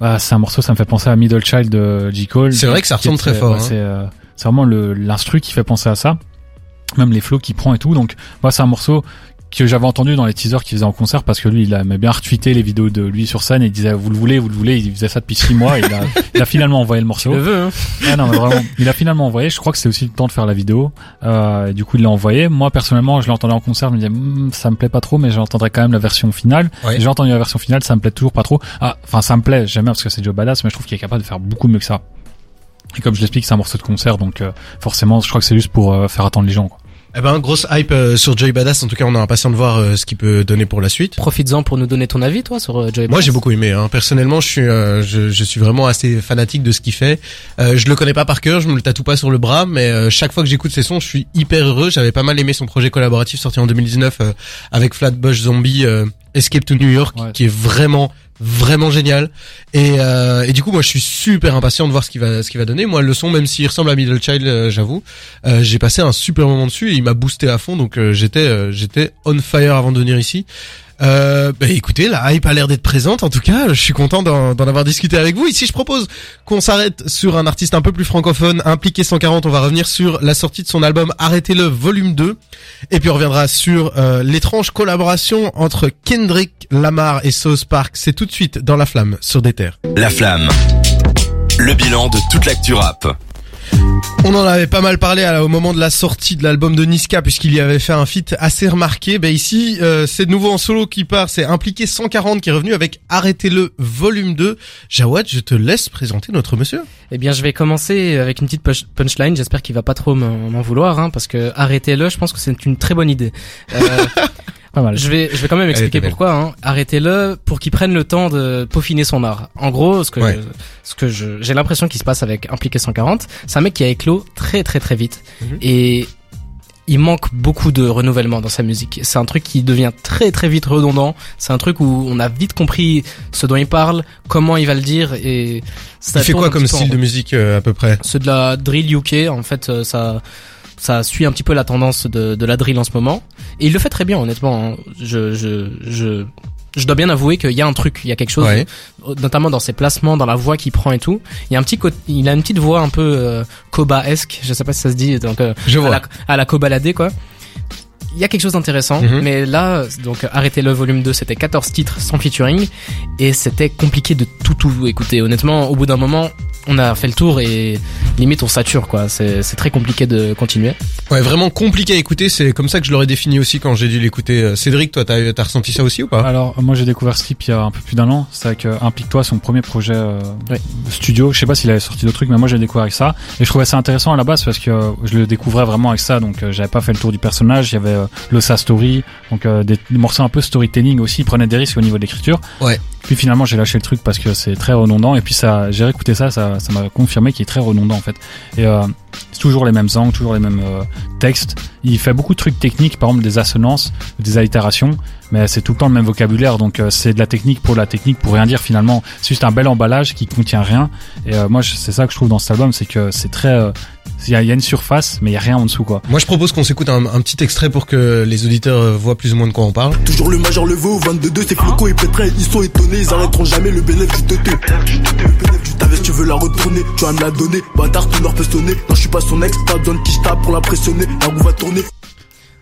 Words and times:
Ah, 0.00 0.18
c'est 0.18 0.34
un 0.34 0.38
morceau, 0.38 0.62
ça 0.62 0.72
me 0.72 0.76
fait 0.76 0.84
penser 0.84 1.08
à 1.10 1.16
Middle 1.16 1.44
Child 1.44 1.70
de 1.70 2.10
J 2.10 2.26
Cole. 2.28 2.52
C'est 2.52 2.66
vrai 2.66 2.80
que 2.82 2.86
ça 2.86 2.96
ressemble 2.96 3.18
très 3.18 3.34
fort, 3.34 3.52
ouais, 3.52 3.56
hein. 3.56 3.60
C'est 3.60 3.76
euh, 3.78 4.04
vraiment 4.42 4.64
l'instru 4.64 5.40
qui 5.40 5.52
fait 5.52 5.64
penser 5.64 5.88
à 5.88 5.94
ça. 5.96 6.18
Même 6.96 7.12
les 7.12 7.20
flows 7.20 7.38
qu'il 7.38 7.54
prend 7.54 7.74
et 7.74 7.78
tout. 7.78 7.94
Donc 7.94 8.14
moi, 8.42 8.50
c'est 8.52 8.62
un 8.62 8.66
morceau 8.66 9.04
que 9.50 9.66
j'avais 9.66 9.86
entendu 9.86 10.14
dans 10.14 10.26
les 10.26 10.34
teasers 10.34 10.62
qu'il 10.62 10.76
faisait 10.76 10.84
en 10.84 10.92
concert 10.92 11.22
parce 11.22 11.40
que 11.40 11.48
lui, 11.48 11.62
il 11.62 11.72
aimait 11.72 11.98
bien 11.98 12.10
retweeter 12.10 12.52
les 12.54 12.62
vidéos 12.62 12.90
de 12.90 13.02
lui 13.02 13.26
sur 13.26 13.42
scène 13.42 13.62
et 13.62 13.66
il 13.66 13.72
disait 13.72 13.92
vous 13.92 14.10
le 14.10 14.16
voulez, 14.16 14.38
vous 14.38 14.48
le 14.48 14.54
voulez. 14.54 14.78
Il 14.78 14.92
faisait 14.92 15.08
ça 15.08 15.20
depuis 15.20 15.36
six 15.36 15.54
mois. 15.54 15.78
Et 15.78 15.82
il, 15.82 15.92
a, 15.94 16.00
il 16.34 16.42
a 16.42 16.44
finalement 16.44 16.80
envoyé 16.80 17.00
le 17.00 17.06
morceau. 17.06 17.32
le 17.32 17.38
veux, 17.40 17.56
hein. 17.62 17.70
Ouais, 18.02 18.16
non, 18.16 18.26
mais 18.28 18.36
vraiment, 18.36 18.62
il 18.78 18.88
a 18.88 18.92
finalement 18.92 19.26
envoyé. 19.26 19.48
Je 19.50 19.58
crois 19.58 19.72
que 19.72 19.78
c'est 19.78 19.88
aussi 19.88 20.04
le 20.04 20.10
temps 20.10 20.26
de 20.26 20.32
faire 20.32 20.46
la 20.46 20.54
vidéo. 20.54 20.92
Euh, 21.22 21.68
et 21.68 21.74
du 21.74 21.84
coup, 21.84 21.96
il 21.96 22.02
l'a 22.02 22.10
envoyé. 22.10 22.48
Moi, 22.48 22.70
personnellement, 22.70 23.20
je 23.20 23.28
l'entendais 23.28 23.54
en 23.54 23.60
concert. 23.60 23.88
Je 23.88 23.94
me 23.94 23.98
disais, 23.98 24.10
Hmm, 24.10 24.50
ça 24.52 24.70
me 24.70 24.76
plaît 24.76 24.88
pas 24.88 25.00
trop, 25.00 25.18
mais 25.18 25.30
j'entendrai 25.30 25.70
quand 25.70 25.82
même 25.82 25.92
la 25.92 25.98
version 25.98 26.30
finale. 26.32 26.70
Ouais. 26.84 27.00
J'ai 27.00 27.06
entendu 27.08 27.30
la 27.30 27.38
version 27.38 27.58
finale, 27.58 27.82
ça 27.84 27.94
me 27.94 28.00
plaît 28.00 28.10
toujours 28.10 28.32
pas 28.32 28.42
trop. 28.42 28.60
Ah, 28.80 28.96
enfin, 29.04 29.22
ça 29.22 29.36
me 29.36 29.42
plaît. 29.42 29.66
J'aime 29.66 29.84
bien 29.84 29.92
parce 29.92 30.02
que 30.02 30.08
c'est 30.08 30.22
Joe 30.24 30.34
Badass, 30.34 30.64
mais 30.64 30.70
je 30.70 30.74
trouve 30.74 30.86
qu'il 30.86 30.94
est 30.96 30.98
capable 31.00 31.22
de 31.22 31.26
faire 31.26 31.40
beaucoup 31.40 31.68
mieux 31.68 31.78
que 31.78 31.84
ça. 31.84 32.00
Et 32.96 33.00
comme 33.00 33.14
je 33.14 33.20
l'explique, 33.20 33.44
c'est 33.44 33.54
un 33.54 33.58
morceau 33.58 33.76
de 33.78 33.82
concert, 33.82 34.16
donc 34.18 34.40
euh, 34.40 34.50
forcément, 34.80 35.20
je 35.20 35.28
crois 35.28 35.40
que 35.40 35.44
c'est 35.46 35.54
juste 35.54 35.68
pour 35.68 35.92
euh, 35.92 36.08
faire 36.08 36.24
attendre 36.24 36.46
les 36.46 36.52
gens. 36.52 36.68
Quoi. 36.68 36.78
Eh 37.18 37.20
ben, 37.20 37.36
grosse 37.40 37.66
hype 37.68 37.90
euh, 37.90 38.16
sur 38.16 38.38
Joey 38.38 38.52
Badass. 38.52 38.84
En 38.84 38.86
tout 38.86 38.94
cas, 38.94 39.04
on 39.04 39.12
est 39.12 39.18
impatient 39.18 39.50
de 39.50 39.56
voir 39.56 39.78
euh, 39.78 39.96
ce 39.96 40.06
qu'il 40.06 40.16
peut 40.16 40.44
donner 40.44 40.66
pour 40.66 40.80
la 40.80 40.88
suite. 40.88 41.16
Profites-en 41.16 41.64
pour 41.64 41.76
nous 41.76 41.86
donner 41.88 42.06
ton 42.06 42.22
avis, 42.22 42.44
toi, 42.44 42.60
sur 42.60 42.78
euh, 42.78 42.90
Joey 42.94 43.08
Moi, 43.08 43.16
Badass. 43.16 43.24
j'ai 43.24 43.32
beaucoup 43.32 43.50
aimé. 43.50 43.72
Hein. 43.72 43.88
Personnellement, 43.90 44.40
je 44.40 44.46
suis, 44.46 44.60
euh, 44.60 45.02
je, 45.02 45.28
je 45.28 45.44
suis 45.44 45.58
vraiment 45.58 45.88
assez 45.88 46.20
fanatique 46.20 46.62
de 46.62 46.70
ce 46.70 46.80
qu'il 46.80 46.92
fait. 46.92 47.18
Euh, 47.58 47.76
je 47.76 47.88
le 47.88 47.96
connais 47.96 48.12
pas 48.14 48.24
par 48.24 48.40
cœur, 48.40 48.60
je 48.60 48.68
me 48.68 48.76
le 48.76 48.82
tatoue 48.82 49.02
pas 49.02 49.16
sur 49.16 49.32
le 49.32 49.38
bras, 49.38 49.66
mais 49.66 49.90
euh, 49.90 50.10
chaque 50.10 50.32
fois 50.32 50.44
que 50.44 50.48
j'écoute 50.48 50.70
ses 50.70 50.84
sons, 50.84 51.00
je 51.00 51.08
suis 51.08 51.26
hyper 51.34 51.66
heureux. 51.66 51.90
J'avais 51.90 52.12
pas 52.12 52.22
mal 52.22 52.38
aimé 52.38 52.52
son 52.52 52.66
projet 52.66 52.90
collaboratif 52.90 53.40
sorti 53.40 53.58
en 53.58 53.66
2019 53.66 54.18
euh, 54.20 54.32
avec 54.70 54.94
Flatbush 54.94 55.40
Zombie, 55.40 55.86
euh, 55.86 56.06
Escape 56.34 56.66
to 56.66 56.76
New 56.76 56.88
York, 56.90 57.16
Ouais. 57.20 57.32
qui 57.32 57.46
est 57.46 57.52
vraiment 57.52 58.12
vraiment 58.40 58.90
génial. 58.90 59.30
Et, 59.72 59.96
euh, 59.98 60.42
et 60.42 60.52
du 60.52 60.62
coup, 60.62 60.72
moi, 60.72 60.82
je 60.82 60.88
suis 60.88 61.00
super 61.00 61.54
impatient 61.54 61.86
de 61.86 61.92
voir 61.92 62.04
ce 62.04 62.10
qu'il 62.10 62.20
va, 62.20 62.42
ce 62.42 62.50
qu'il 62.50 62.58
va 62.58 62.64
donner. 62.64 62.86
Moi, 62.86 63.02
le 63.02 63.14
son, 63.14 63.30
même 63.30 63.46
s'il 63.46 63.66
ressemble 63.66 63.90
à 63.90 63.96
Middle 63.96 64.22
Child, 64.22 64.46
euh, 64.46 64.70
j'avoue, 64.70 65.02
euh, 65.46 65.62
j'ai 65.62 65.78
passé 65.78 66.02
un 66.02 66.12
super 66.12 66.46
moment 66.46 66.66
dessus 66.66 66.90
et 66.90 66.94
il 66.94 67.02
m'a 67.02 67.14
boosté 67.14 67.48
à 67.48 67.58
fond. 67.58 67.76
Donc, 67.76 67.98
euh, 67.98 68.12
j'étais, 68.12 68.46
euh, 68.46 68.70
j'étais 68.72 69.12
on 69.24 69.38
fire 69.40 69.74
avant 69.74 69.92
de 69.92 69.98
venir 69.98 70.18
ici. 70.18 70.46
Euh, 71.00 71.52
bah 71.58 71.68
écoutez, 71.68 72.08
la 72.08 72.32
hype 72.32 72.46
a 72.46 72.52
l'air 72.52 72.68
d'être 72.68 72.82
présente. 72.82 73.22
En 73.22 73.30
tout 73.30 73.40
cas, 73.40 73.68
je 73.68 73.80
suis 73.80 73.92
content 73.92 74.22
d'en 74.22 74.66
avoir 74.66 74.84
discuté 74.84 75.16
avec 75.16 75.36
vous. 75.36 75.46
Ici, 75.46 75.66
je 75.66 75.72
propose 75.72 76.08
qu'on 76.44 76.60
s'arrête 76.60 77.08
sur 77.08 77.36
un 77.36 77.46
artiste 77.46 77.74
un 77.74 77.82
peu 77.82 77.92
plus 77.92 78.04
francophone, 78.04 78.62
impliqué 78.64 79.04
140. 79.04 79.46
On 79.46 79.50
va 79.50 79.60
revenir 79.60 79.86
sur 79.86 80.20
la 80.22 80.34
sortie 80.34 80.62
de 80.62 80.68
son 80.68 80.82
album 80.82 81.12
Arrêtez-le, 81.18 81.64
volume 81.64 82.14
2. 82.14 82.36
Et 82.90 83.00
puis 83.00 83.10
on 83.10 83.14
reviendra 83.14 83.48
sur 83.48 83.92
euh, 83.96 84.22
l'étrange 84.22 84.70
collaboration 84.70 85.52
entre 85.54 85.90
Kendrick 86.04 86.66
Lamar 86.70 87.24
et 87.24 87.30
South 87.30 87.64
Park. 87.64 87.92
C'est 87.94 88.12
tout 88.12 88.26
de 88.26 88.32
suite 88.32 88.58
dans 88.58 88.76
La 88.76 88.86
Flamme, 88.86 89.16
sur 89.20 89.42
des 89.42 89.52
terres. 89.52 89.78
La 89.96 90.10
flamme. 90.10 90.48
Le 91.58 91.74
bilan 91.74 92.08
de 92.08 92.18
toute 92.30 92.44
l'actu 92.44 92.74
rap. 92.74 93.16
On 94.24 94.34
en 94.34 94.44
avait 94.44 94.66
pas 94.66 94.80
mal 94.80 94.98
parlé 94.98 95.26
au 95.40 95.48
moment 95.48 95.72
de 95.72 95.80
la 95.80 95.90
sortie 95.90 96.36
de 96.36 96.42
l'album 96.42 96.76
de 96.76 96.84
Niska 96.84 97.22
puisqu'il 97.22 97.54
y 97.54 97.60
avait 97.60 97.78
fait 97.78 97.92
un 97.92 98.04
feat 98.04 98.34
assez 98.38 98.68
remarqué. 98.68 99.18
Ben 99.18 99.32
ici, 99.32 99.78
euh, 99.80 100.06
c'est 100.06 100.26
de 100.26 100.30
nouveau 100.30 100.50
en 100.50 100.58
solo 100.58 100.86
qui 100.86 101.04
part, 101.04 101.30
c'est 101.30 101.44
Impliqué 101.44 101.86
140 101.86 102.40
qui 102.40 102.50
est 102.50 102.52
revenu 102.52 102.74
avec 102.74 103.00
Arrêtez-le 103.08 103.72
volume 103.78 104.34
2. 104.34 104.58
Jawad, 104.88 105.26
je 105.28 105.40
te 105.40 105.54
laisse 105.54 105.88
présenter 105.88 106.32
notre 106.32 106.56
monsieur. 106.56 106.82
Eh 107.10 107.16
bien, 107.16 107.32
je 107.32 107.42
vais 107.42 107.52
commencer 107.52 108.18
avec 108.18 108.40
une 108.40 108.48
petite 108.48 108.62
punchline. 108.94 109.34
J'espère 109.34 109.62
qu'il 109.62 109.74
va 109.74 109.82
pas 109.82 109.94
trop 109.94 110.14
m'en 110.14 110.50
m'en 110.50 110.60
vouloir, 110.60 110.98
hein, 110.98 111.10
parce 111.10 111.26
que 111.26 111.52
arrêtez-le. 111.54 112.10
Je 112.10 112.18
pense 112.18 112.32
que 112.32 112.38
c'est 112.38 112.66
une 112.66 112.76
très 112.76 112.94
bonne 112.94 113.08
idée. 113.08 113.32
Euh, 113.74 113.78
Pas 114.72 114.82
mal. 114.82 114.96
je 114.98 115.08
vais, 115.10 115.30
je 115.32 115.36
vais 115.38 115.48
quand 115.48 115.56
même 115.56 115.70
expliquer 115.70 116.00
pourquoi. 116.00 116.32
Hein. 116.32 116.52
Arrêtez-le 116.62 117.36
pour 117.44 117.58
qu'il 117.60 117.72
prenne 117.72 117.92
le 117.94 118.04
temps 118.04 118.28
de 118.28 118.66
peaufiner 118.70 119.04
son 119.04 119.24
art. 119.24 119.48
En 119.56 119.70
gros, 119.70 120.04
ce 120.04 120.10
que, 120.10 120.20
Ouais. 120.20 120.38
ce 120.84 120.94
que 120.94 121.08
je, 121.08 121.40
j'ai 121.42 121.54
l'impression 121.54 121.88
qu'il 121.88 121.98
se 121.98 122.04
passe 122.04 122.22
avec 122.22 122.50
Impliqué 122.52 122.78
140, 122.78 123.26
c'est 123.46 123.58
un 123.58 123.62
mec 123.62 123.74
qui 123.74 123.84
a 123.84 123.88
éclos 123.88 124.24
très 124.34 124.62
très 124.62 124.80
très 124.80 124.96
vite 124.96 125.22
Mhm. 125.40 125.58
et 125.62 126.06
il 126.90 126.98
manque 126.98 127.34
beaucoup 127.34 127.70
de 127.70 127.86
renouvellement 127.86 128.40
dans 128.40 128.48
sa 128.48 128.62
musique. 128.62 129.00
C'est 129.02 129.18
un 129.18 129.26
truc 129.26 129.42
qui 129.42 129.62
devient 129.62 129.90
très 130.02 130.32
très 130.32 130.48
vite 130.48 130.64
redondant. 130.64 131.14
C'est 131.36 131.52
un 131.52 131.58
truc 131.58 131.80
où 131.80 132.06
on 132.08 132.18
a 132.18 132.28
vite 132.30 132.54
compris 132.54 133.04
ce 133.30 133.46
dont 133.46 133.56
il 133.56 133.66
parle, 133.66 134.04
comment 134.26 134.56
il 134.56 134.66
va 134.66 134.72
le 134.74 134.80
dire 134.80 135.12
et 135.12 135.62
ça 136.00 136.20
Il 136.20 136.24
fait 136.24 136.32
quoi 136.32 136.48
comme 136.48 136.66
style 136.66 136.88
de 136.88 136.96
musique 136.96 137.34
euh, 137.34 137.58
à 137.58 137.60
peu 137.60 137.74
près? 137.74 137.98
C'est 138.00 138.20
de 138.20 138.26
la 138.26 138.56
drill 138.56 138.90
UK. 138.94 139.28
En 139.28 139.42
fait, 139.42 139.68
euh, 139.68 139.84
ça, 139.84 140.22
ça 140.78 141.02
suit 141.02 141.26
un 141.26 141.32
petit 141.32 141.42
peu 141.42 141.52
la 141.54 141.64
tendance 141.64 142.06
de, 142.06 142.34
de 142.34 142.46
la 142.46 142.56
drill 142.56 142.78
en 142.78 142.84
ce 142.84 142.90
moment. 142.94 143.22
Et 143.60 143.66
il 143.66 143.72
le 143.72 143.78
fait 143.78 143.88
très 143.88 144.04
bien, 144.04 144.18
honnêtement. 144.18 144.72
hein. 144.72 144.76
Je, 145.00 145.34
je, 145.34 145.70
je, 145.82 146.24
je 146.76 146.86
dois 146.86 146.94
bien 146.94 147.08
avouer 147.08 147.36
qu'il 147.38 147.50
y 147.52 147.60
a 147.62 147.66
un 147.66 147.72
truc, 147.72 148.00
il 148.04 148.08
y 148.08 148.12
a 148.12 148.16
quelque 148.16 148.30
chose, 148.30 148.44
Ouais. 148.46 148.66
notamment 149.20 149.50
dans 149.50 149.58
ses 149.60 149.72
placements, 149.72 150.16
dans 150.16 150.26
la 150.26 150.36
voix 150.36 150.56
qu'il 150.56 150.70
prend 150.72 150.92
et 150.92 150.98
tout. 150.98 151.20
Il 151.50 151.54
y 151.54 151.56
a 151.56 151.60
un 151.60 151.62
petit 151.62 151.78
il 152.08 152.28
a 152.28 152.32
une 152.32 152.42
petite 152.42 152.58
voix 152.58 152.80
un 152.80 152.88
peu 152.88 153.02
euh, 153.16 153.44
Koba-esque. 153.72 154.40
Je 154.42 154.52
sais 154.54 154.64
pas 154.64 154.72
si 154.72 154.80
ça 154.80 154.90
se 154.90 154.96
dit, 154.96 155.18
donc 155.18 155.40
euh, 155.40 155.54
Je 155.66 155.78
à 155.80 155.88
la, 155.90 156.02
à 156.28 156.36
la 156.36 156.44
Kobalade, 156.44 156.92
quoi. 156.94 157.08
Il 158.14 158.20
y 158.20 158.24
a 158.24 158.28
quelque 158.28 158.40
chose 158.40 158.52
d'intéressant, 158.52 159.00
Mhm. 159.02 159.20
mais 159.22 159.46
là, 159.46 159.84
donc 160.02 160.26
arrêtez 160.32 160.62
le 160.62 160.72
volume 160.72 161.02
2, 161.02 161.12
c'était 161.12 161.36
14 161.36 161.70
titres 161.72 162.00
sans 162.00 162.18
featuring, 162.18 162.66
et 163.18 163.32
c'était 163.32 163.68
compliqué 163.70 164.14
de 164.14 164.24
tout 164.44 164.54
tout 164.54 164.86
écouter. 164.86 165.22
Honnêtement, 165.22 165.68
au 165.70 165.76
bout 165.76 165.86
d'un 165.86 165.96
moment, 165.98 166.30
on 166.66 166.78
a 166.78 166.94
fait 166.94 167.06
le 167.06 167.12
tour 167.14 167.40
et 167.40 167.78
limite 168.18 168.42
on 168.42 168.48
sature 168.48 168.88
quoi. 168.88 169.08
C'est 169.08 169.42
très 169.56 169.70
compliqué 169.70 170.06
de 170.06 170.34
continuer. 170.34 170.72
Ouais, 171.10 171.20
vraiment 171.22 171.48
compliqué 171.48 171.94
à 171.94 171.96
écouter. 171.96 172.28
C'est 172.28 172.52
comme 172.52 172.68
ça 172.68 172.80
que 172.80 172.86
je 172.86 172.92
l'aurais 172.92 173.06
défini 173.06 173.38
aussi 173.38 173.58
quand 173.60 173.74
j'ai 173.74 173.88
dû 173.88 173.98
l'écouter. 174.00 174.42
Euh, 174.42 174.56
Cédric, 174.56 174.92
toi, 174.92 175.04
t'as 175.06 175.32
t'as 175.32 175.44
ressenti 175.44 175.72
ça 175.72 175.82
aussi 175.82 176.02
ou 176.02 176.08
pas? 176.08 176.20
Alors 176.20 176.60
moi 176.60 176.74
j'ai 176.74 176.84
découvert 176.84 177.16
Slip 177.16 177.42
il 177.44 177.50
y 177.50 177.54
a 177.54 177.62
un 177.62 177.70
peu 177.70 177.80
plus 177.80 177.94
d'un 177.96 178.10
an. 178.10 178.26
C'est 178.32 178.48
avec 178.48 178.66
euh, 178.66 178.76
Implique-toi, 178.82 179.24
son 179.24 179.38
premier 179.38 179.62
projet 179.62 179.94
euh, 179.94 180.20
studio. 180.90 181.32
Je 181.32 181.38
sais 181.38 181.46
pas 181.46 181.54
s'il 181.54 181.70
avait 181.70 181.80
sorti 181.80 182.04
d'autres 182.04 182.16
trucs, 182.18 182.28
mais 182.28 182.36
moi 182.36 182.48
j'ai 182.48 182.58
découvert 182.58 182.82
avec 182.82 182.92
ça. 182.92 183.14
Et 183.40 183.44
je 183.44 183.48
trouvais 183.48 183.64
ça 183.64 183.78
intéressant 183.78 184.12
à 184.12 184.16
la 184.18 184.24
base 184.24 184.44
parce 184.44 184.58
que 184.58 184.70
euh, 184.70 184.90
je 185.04 185.16
le 185.18 185.26
découvrais 185.26 185.64
vraiment 185.64 185.88
avec 185.90 186.00
ça. 186.00 186.20
Donc 186.20 186.42
euh, 186.42 186.52
j'avais 186.52 186.68
pas 186.68 186.82
fait 186.82 186.92
le 186.92 186.98
tour 186.98 187.12
du 187.12 187.18
personnage. 187.18 187.72
Il 187.72 187.76
y 187.76 187.78
avait 187.78 187.96
le 188.30 188.40
sa 188.40 188.56
story, 188.56 189.02
donc 189.30 189.46
euh, 189.46 189.62
des, 189.62 189.78
des 189.90 189.98
morceaux 189.98 190.22
un 190.22 190.28
peu 190.28 190.40
storytelling 190.40 191.00
aussi. 191.00 191.22
Il 191.22 191.24
prenait 191.24 191.46
des 191.46 191.56
risques 191.56 191.76
au 191.76 191.80
niveau 191.80 191.96
de 191.96 192.02
l'écriture. 192.02 192.40
Ouais. 192.60 192.80
Puis 193.02 193.16
finalement 193.16 193.44
j'ai 193.46 193.56
lâché 193.56 193.78
le 193.78 193.82
truc 193.82 194.02
parce 194.02 194.18
que 194.18 194.34
c'est 194.34 194.54
très 194.54 194.74
redondant. 194.74 195.14
Et 195.14 195.20
puis 195.20 195.34
ça, 195.34 195.70
j'ai 195.70 195.84
réécouté 195.84 196.14
ça, 196.14 196.30
ça, 196.30 196.60
ça 196.60 196.72
m'a 196.72 196.88
confirmé 196.90 197.32
qu'il 197.32 197.42
est 197.42 197.46
très 197.46 197.60
redondant 197.60 197.94
en 197.94 198.00
fait. 198.00 198.16
Et 198.56 198.66
euh, 198.66 198.82
c'est 199.32 199.40
toujours 199.40 199.64
les 199.64 199.72
mêmes 199.72 199.88
angles, 199.94 200.12
toujours 200.12 200.34
les 200.34 200.40
mêmes 200.40 200.60
euh, 200.62 200.82
textes. 201.18 201.56
Il 201.84 201.98
fait 201.98 202.12
beaucoup 202.12 202.34
de 202.34 202.38
trucs 202.38 202.58
techniques, 202.58 202.98
par 202.98 203.10
exemple 203.10 203.24
des 203.24 203.38
assonances, 203.38 203.92
des 204.18 204.36
allitérations, 204.36 204.98
mais 205.30 205.46
c'est 205.46 205.62
tout 205.62 205.72
le 205.72 205.78
temps 205.78 205.88
le 205.88 205.94
même 205.94 206.04
vocabulaire. 206.04 206.58
Donc 206.58 206.80
euh, 206.80 206.90
c'est 206.90 207.14
de 207.14 207.18
la 207.18 207.26
technique 207.26 207.62
pour 207.62 207.74
la 207.76 207.86
technique 207.86 208.18
pour 208.18 208.34
rien 208.34 208.46
dire 208.46 208.60
finalement. 208.60 209.02
C'est 209.22 209.28
juste 209.28 209.44
un 209.44 209.52
bel 209.52 209.68
emballage 209.68 210.14
qui 210.14 210.26
contient 210.26 210.62
rien. 210.62 210.90
Et 211.24 211.34
euh, 211.34 211.48
moi 211.48 211.62
c'est 211.62 211.92
ça 211.92 212.06
que 212.06 212.12
je 212.12 212.16
trouve 212.16 212.28
dans 212.28 212.38
cet 212.38 212.52
album, 212.52 212.72
c'est 212.72 212.86
que 212.86 213.10
c'est 213.10 213.30
très, 213.30 213.54
euh, 213.54 213.72
il 214.26 214.32
y, 214.32 214.36
a, 214.36 214.42
il 214.42 214.48
y 214.48 214.50
a 214.50 214.54
une 214.54 214.60
surface, 214.60 215.18
mais 215.22 215.30
il 215.30 215.34
y 215.34 215.36
a 215.36 215.40
rien 215.40 215.56
en 215.56 215.64
dessous 215.64 215.84
quoi. 215.84 216.02
Moi, 216.08 216.18
je 216.18 216.26
propose 216.26 216.52
qu'on 216.52 216.64
s'écoute 216.64 216.88
un, 216.88 217.06
un 217.06 217.20
petit 217.20 217.42
extrait 217.42 217.70
pour 217.70 217.86
que 217.86 218.24
les 218.26 218.44
auditeurs 218.44 218.80
euh, 218.82 218.96
voient 218.96 219.16
plus 219.16 219.32
ou 219.32 219.36
moins 219.36 219.46
de 219.46 219.52
quoi 219.52 219.64
on 219.64 219.72
parle. 219.72 219.96
Toujours 220.04 220.30
le 220.30 220.38
major 220.38 220.66
levé 220.66 220.86
au 220.88 220.98
22 220.98 221.42
c'est 221.48 221.54
Floco 221.58 221.86
et 221.88 221.94
Pétrin, 221.94 222.26
ils 222.26 222.44
sont 222.44 222.62
étonnés, 222.62 222.98
ils 223.00 223.14
arrêteront 223.14 223.44
jamais 223.44 223.70
le 223.70 223.80
bénéfice 223.80 224.24
du 224.26 224.36
TT. 224.36 224.50
Ta 225.78 225.86
veste, 225.86 226.02
tu 226.02 226.12
veux 226.12 226.24
la 226.26 226.34
retourner, 226.34 226.80
tu 226.96 227.04
vas 227.04 227.12
me 227.12 227.20
la 227.20 227.30
donner, 227.30 227.62
bâtard, 227.76 228.08
ton 228.08 228.24
heure 228.24 228.34
peut 228.34 228.44
sonner. 228.44 228.72
Non, 228.88 228.94
je 228.94 229.00
suis 229.00 229.08
pas 229.08 229.20
son 229.20 229.40
ex, 229.42 229.56
pas 229.66 229.78
besoin 229.78 229.94
de 229.94 230.00
qui 230.02 230.12
je 230.12 230.42
pour 230.42 230.52
l'impressionner, 230.52 231.06
la 231.20 231.26
roue 231.28 231.42
va 231.44 231.52
tourner. 231.52 231.82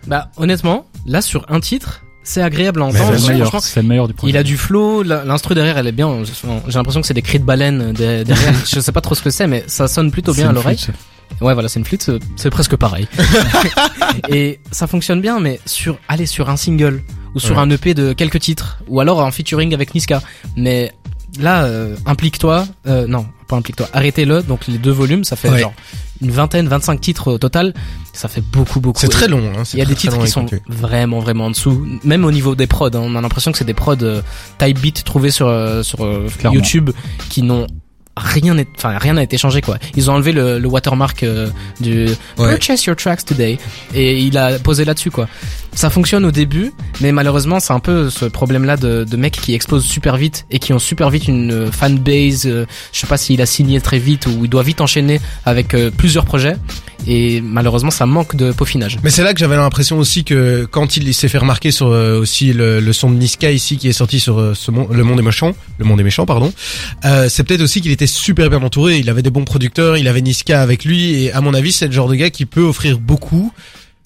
Bah 0.05 0.29
honnêtement, 0.37 0.85
là 1.05 1.21
sur 1.21 1.45
un 1.49 1.59
titre, 1.59 2.03
c'est 2.23 2.41
agréable 2.41 2.81
à 2.81 2.85
entendre. 2.85 3.13
C'est 3.17 3.21
le 3.27 3.33
meilleur, 3.33 3.47
Franchement, 3.49 3.59
c'est 3.73 3.81
le 3.81 3.87
meilleur 3.87 4.07
du 4.07 4.13
projet. 4.13 4.31
Il 4.33 4.37
a 4.37 4.43
du 4.43 4.57
flow, 4.57 5.03
l'instru 5.03 5.55
derrière 5.55 5.77
elle 5.77 5.87
est 5.87 5.91
bien. 5.91 6.23
J'ai 6.67 6.73
l'impression 6.77 7.01
que 7.01 7.07
c'est 7.07 7.13
des 7.13 7.21
cris 7.21 7.39
de 7.39 7.45
baleine 7.45 7.93
de- 7.93 8.23
derrière. 8.23 8.53
Je 8.65 8.79
sais 8.79 8.91
pas 8.91 9.01
trop 9.01 9.15
ce 9.15 9.21
que 9.21 9.29
c'est, 9.29 9.47
mais 9.47 9.63
ça 9.67 9.87
sonne 9.87 10.11
plutôt 10.11 10.33
bien 10.33 10.49
à 10.49 10.53
l'oreille. 10.53 10.77
Ouais, 11.41 11.53
voilà, 11.53 11.69
c'est 11.69 11.79
une 11.79 11.85
flûte, 11.85 12.03
c'est- 12.03 12.19
c'est 12.35 12.49
presque 12.49 12.75
pareil. 12.75 13.07
et 14.29 14.59
ça 14.71 14.87
fonctionne 14.87 15.21
bien, 15.21 15.39
mais 15.39 15.59
sur, 15.65 15.97
allez, 16.07 16.25
sur 16.25 16.49
un 16.49 16.57
single 16.57 17.03
ou 17.35 17.39
sur 17.39 17.55
Ouais. 17.57 17.61
un 17.61 17.69
EP 17.69 17.93
de 17.93 18.13
quelques 18.13 18.39
titres, 18.39 18.79
ou 18.87 18.99
alors 18.99 19.19
en 19.19 19.31
featuring 19.31 19.73
avec 19.73 19.93
Niska. 19.93 20.21
Mais 20.55 20.91
là, 21.39 21.63
euh, 21.65 21.95
implique-toi, 22.05 22.65
euh, 22.87 23.05
non, 23.07 23.25
pas 23.47 23.55
implique-toi, 23.57 23.87
arrêtez-le. 23.93 24.41
Donc 24.43 24.67
les 24.67 24.77
deux 24.77 24.91
volumes, 24.91 25.23
ça 25.23 25.35
fait 25.35 25.49
Ouais. 25.49 25.59
genre 25.59 25.73
une 26.21 26.31
vingtaine, 26.31 26.67
25 26.67 26.99
titres 26.99 27.31
au 27.33 27.37
total. 27.37 27.75
Ça 28.13 28.27
fait 28.27 28.41
beaucoup, 28.41 28.79
beaucoup. 28.79 28.99
C'est 28.99 29.07
très 29.07 29.27
long. 29.27 29.37
Hein, 29.55 29.61
Il 29.73 29.77
y 29.79 29.81
a 29.81 29.85
très, 29.85 29.93
des 29.93 29.99
titres 29.99 30.17
qui 30.17 30.27
sont 30.27 30.47
écouter. 30.47 30.63
vraiment 30.67 31.19
vraiment 31.19 31.45
en 31.45 31.51
dessous, 31.51 31.85
même 32.03 32.25
au 32.25 32.31
niveau 32.31 32.55
des 32.55 32.65
prods. 32.65 32.87
hein. 32.87 33.01
on 33.03 33.15
a 33.15 33.21
l'impression 33.21 33.51
que 33.51 33.57
c'est 33.59 33.65
des 33.65 33.75
prods 33.75 33.97
euh, 34.01 34.21
type 34.57 34.79
beat 34.79 35.03
trouvés 35.03 35.29
sur 35.29 35.47
euh, 35.47 35.83
sur 35.83 36.03
euh, 36.03 36.27
Clairement. 36.39 36.55
YouTube 36.55 36.89
qui 37.29 37.43
n'ont 37.43 37.67
rien 38.17 38.53
n'est- 38.55 38.67
enfin 38.77 38.97
rien 38.97 39.13
n'a 39.13 39.23
été 39.23 39.37
changé 39.37 39.61
quoi. 39.61 39.77
Ils 39.95 40.09
ont 40.09 40.13
enlevé 40.15 40.31
le, 40.31 40.59
le 40.59 40.67
watermark 40.67 41.23
euh, 41.23 41.47
du 41.79 42.07
purchase 42.35 42.83
your 42.85 42.95
tracks 42.95 43.25
today 43.25 43.57
et 43.93 44.19
il 44.19 44.37
a 44.37 44.59
posé 44.59 44.85
là-dessus 44.85 45.11
quoi. 45.11 45.27
Ça 45.73 45.91
fonctionne 45.91 46.25
au 46.25 46.31
début, 46.31 46.73
mais 47.01 47.11
malheureusement 47.11 47.59
c'est 47.59 47.73
un 47.73 47.79
peu 47.79 48.09
ce 48.09 48.25
problème-là 48.25 48.77
de, 48.77 49.03
de 49.03 49.17
mecs 49.17 49.39
qui 49.39 49.53
explosent 49.53 49.85
super 49.85 50.17
vite 50.17 50.45
et 50.49 50.57
qui 50.59 50.73
ont 50.73 50.79
super 50.79 51.09
vite 51.11 51.27
une 51.27 51.51
euh, 51.51 51.71
fanbase. 51.71 52.45
euh, 52.47 52.65
je 52.91 52.99
sais 52.99 53.07
pas 53.07 53.17
s'il 53.17 53.41
a 53.41 53.45
signé 53.45 53.79
très 53.79 53.99
vite 53.99 54.25
ou 54.25 54.43
il 54.45 54.49
doit 54.49 54.63
vite 54.63 54.81
enchaîner 54.81 55.19
avec 55.45 55.73
euh, 55.75 55.91
plusieurs 55.95 56.25
projets 56.25 56.55
et 57.05 57.41
malheureusement 57.41 57.91
ça 57.91 58.07
manque 58.07 58.35
de 58.35 58.51
peaufinage. 58.51 58.97
Mais 59.03 59.11
c'est 59.11 59.23
là 59.23 59.33
que 59.33 59.39
j'avais 59.39 59.55
l'impression 59.55 59.99
aussi 59.99 60.23
que 60.23 60.67
quand 60.69 60.97
il 60.97 61.13
s'est 61.13 61.27
fait 61.27 61.37
remarquer 61.37 61.69
sur 61.71 61.87
aussi 61.87 62.53
le, 62.53 62.79
le 62.79 62.93
son 62.93 63.11
de 63.11 63.15
Niska 63.17 63.51
ici 63.51 63.77
qui 63.77 63.87
est 63.87 63.93
sorti 63.93 64.19
sur 64.19 64.53
ce 64.55 64.71
monde, 64.71 64.87
le 64.91 65.03
monde 65.03 65.19
est 65.19 65.23
méchant, 65.23 65.53
le 65.77 65.85
monde 65.85 65.99
est 65.99 66.03
méchant 66.03 66.25
pardon. 66.25 66.51
Euh, 67.05 67.29
c'est 67.29 67.43
peut-être 67.43 67.61
aussi 67.61 67.81
qu'il 67.81 67.91
était 67.91 68.06
super 68.07 68.49
bien 68.49 68.61
entouré. 68.61 68.97
Il 68.99 69.09
avait 69.09 69.21
des 69.21 69.29
bons 69.29 69.45
producteurs, 69.45 69.97
il 69.97 70.07
avait 70.07 70.21
Niska 70.21 70.61
avec 70.61 70.85
lui 70.85 71.23
et 71.23 71.31
à 71.31 71.41
mon 71.41 71.53
avis 71.53 71.71
c'est 71.71 71.87
le 71.87 71.93
genre 71.93 72.07
de 72.07 72.15
gars 72.15 72.29
qui 72.29 72.45
peut 72.45 72.61
offrir 72.61 72.99
beaucoup 72.99 73.51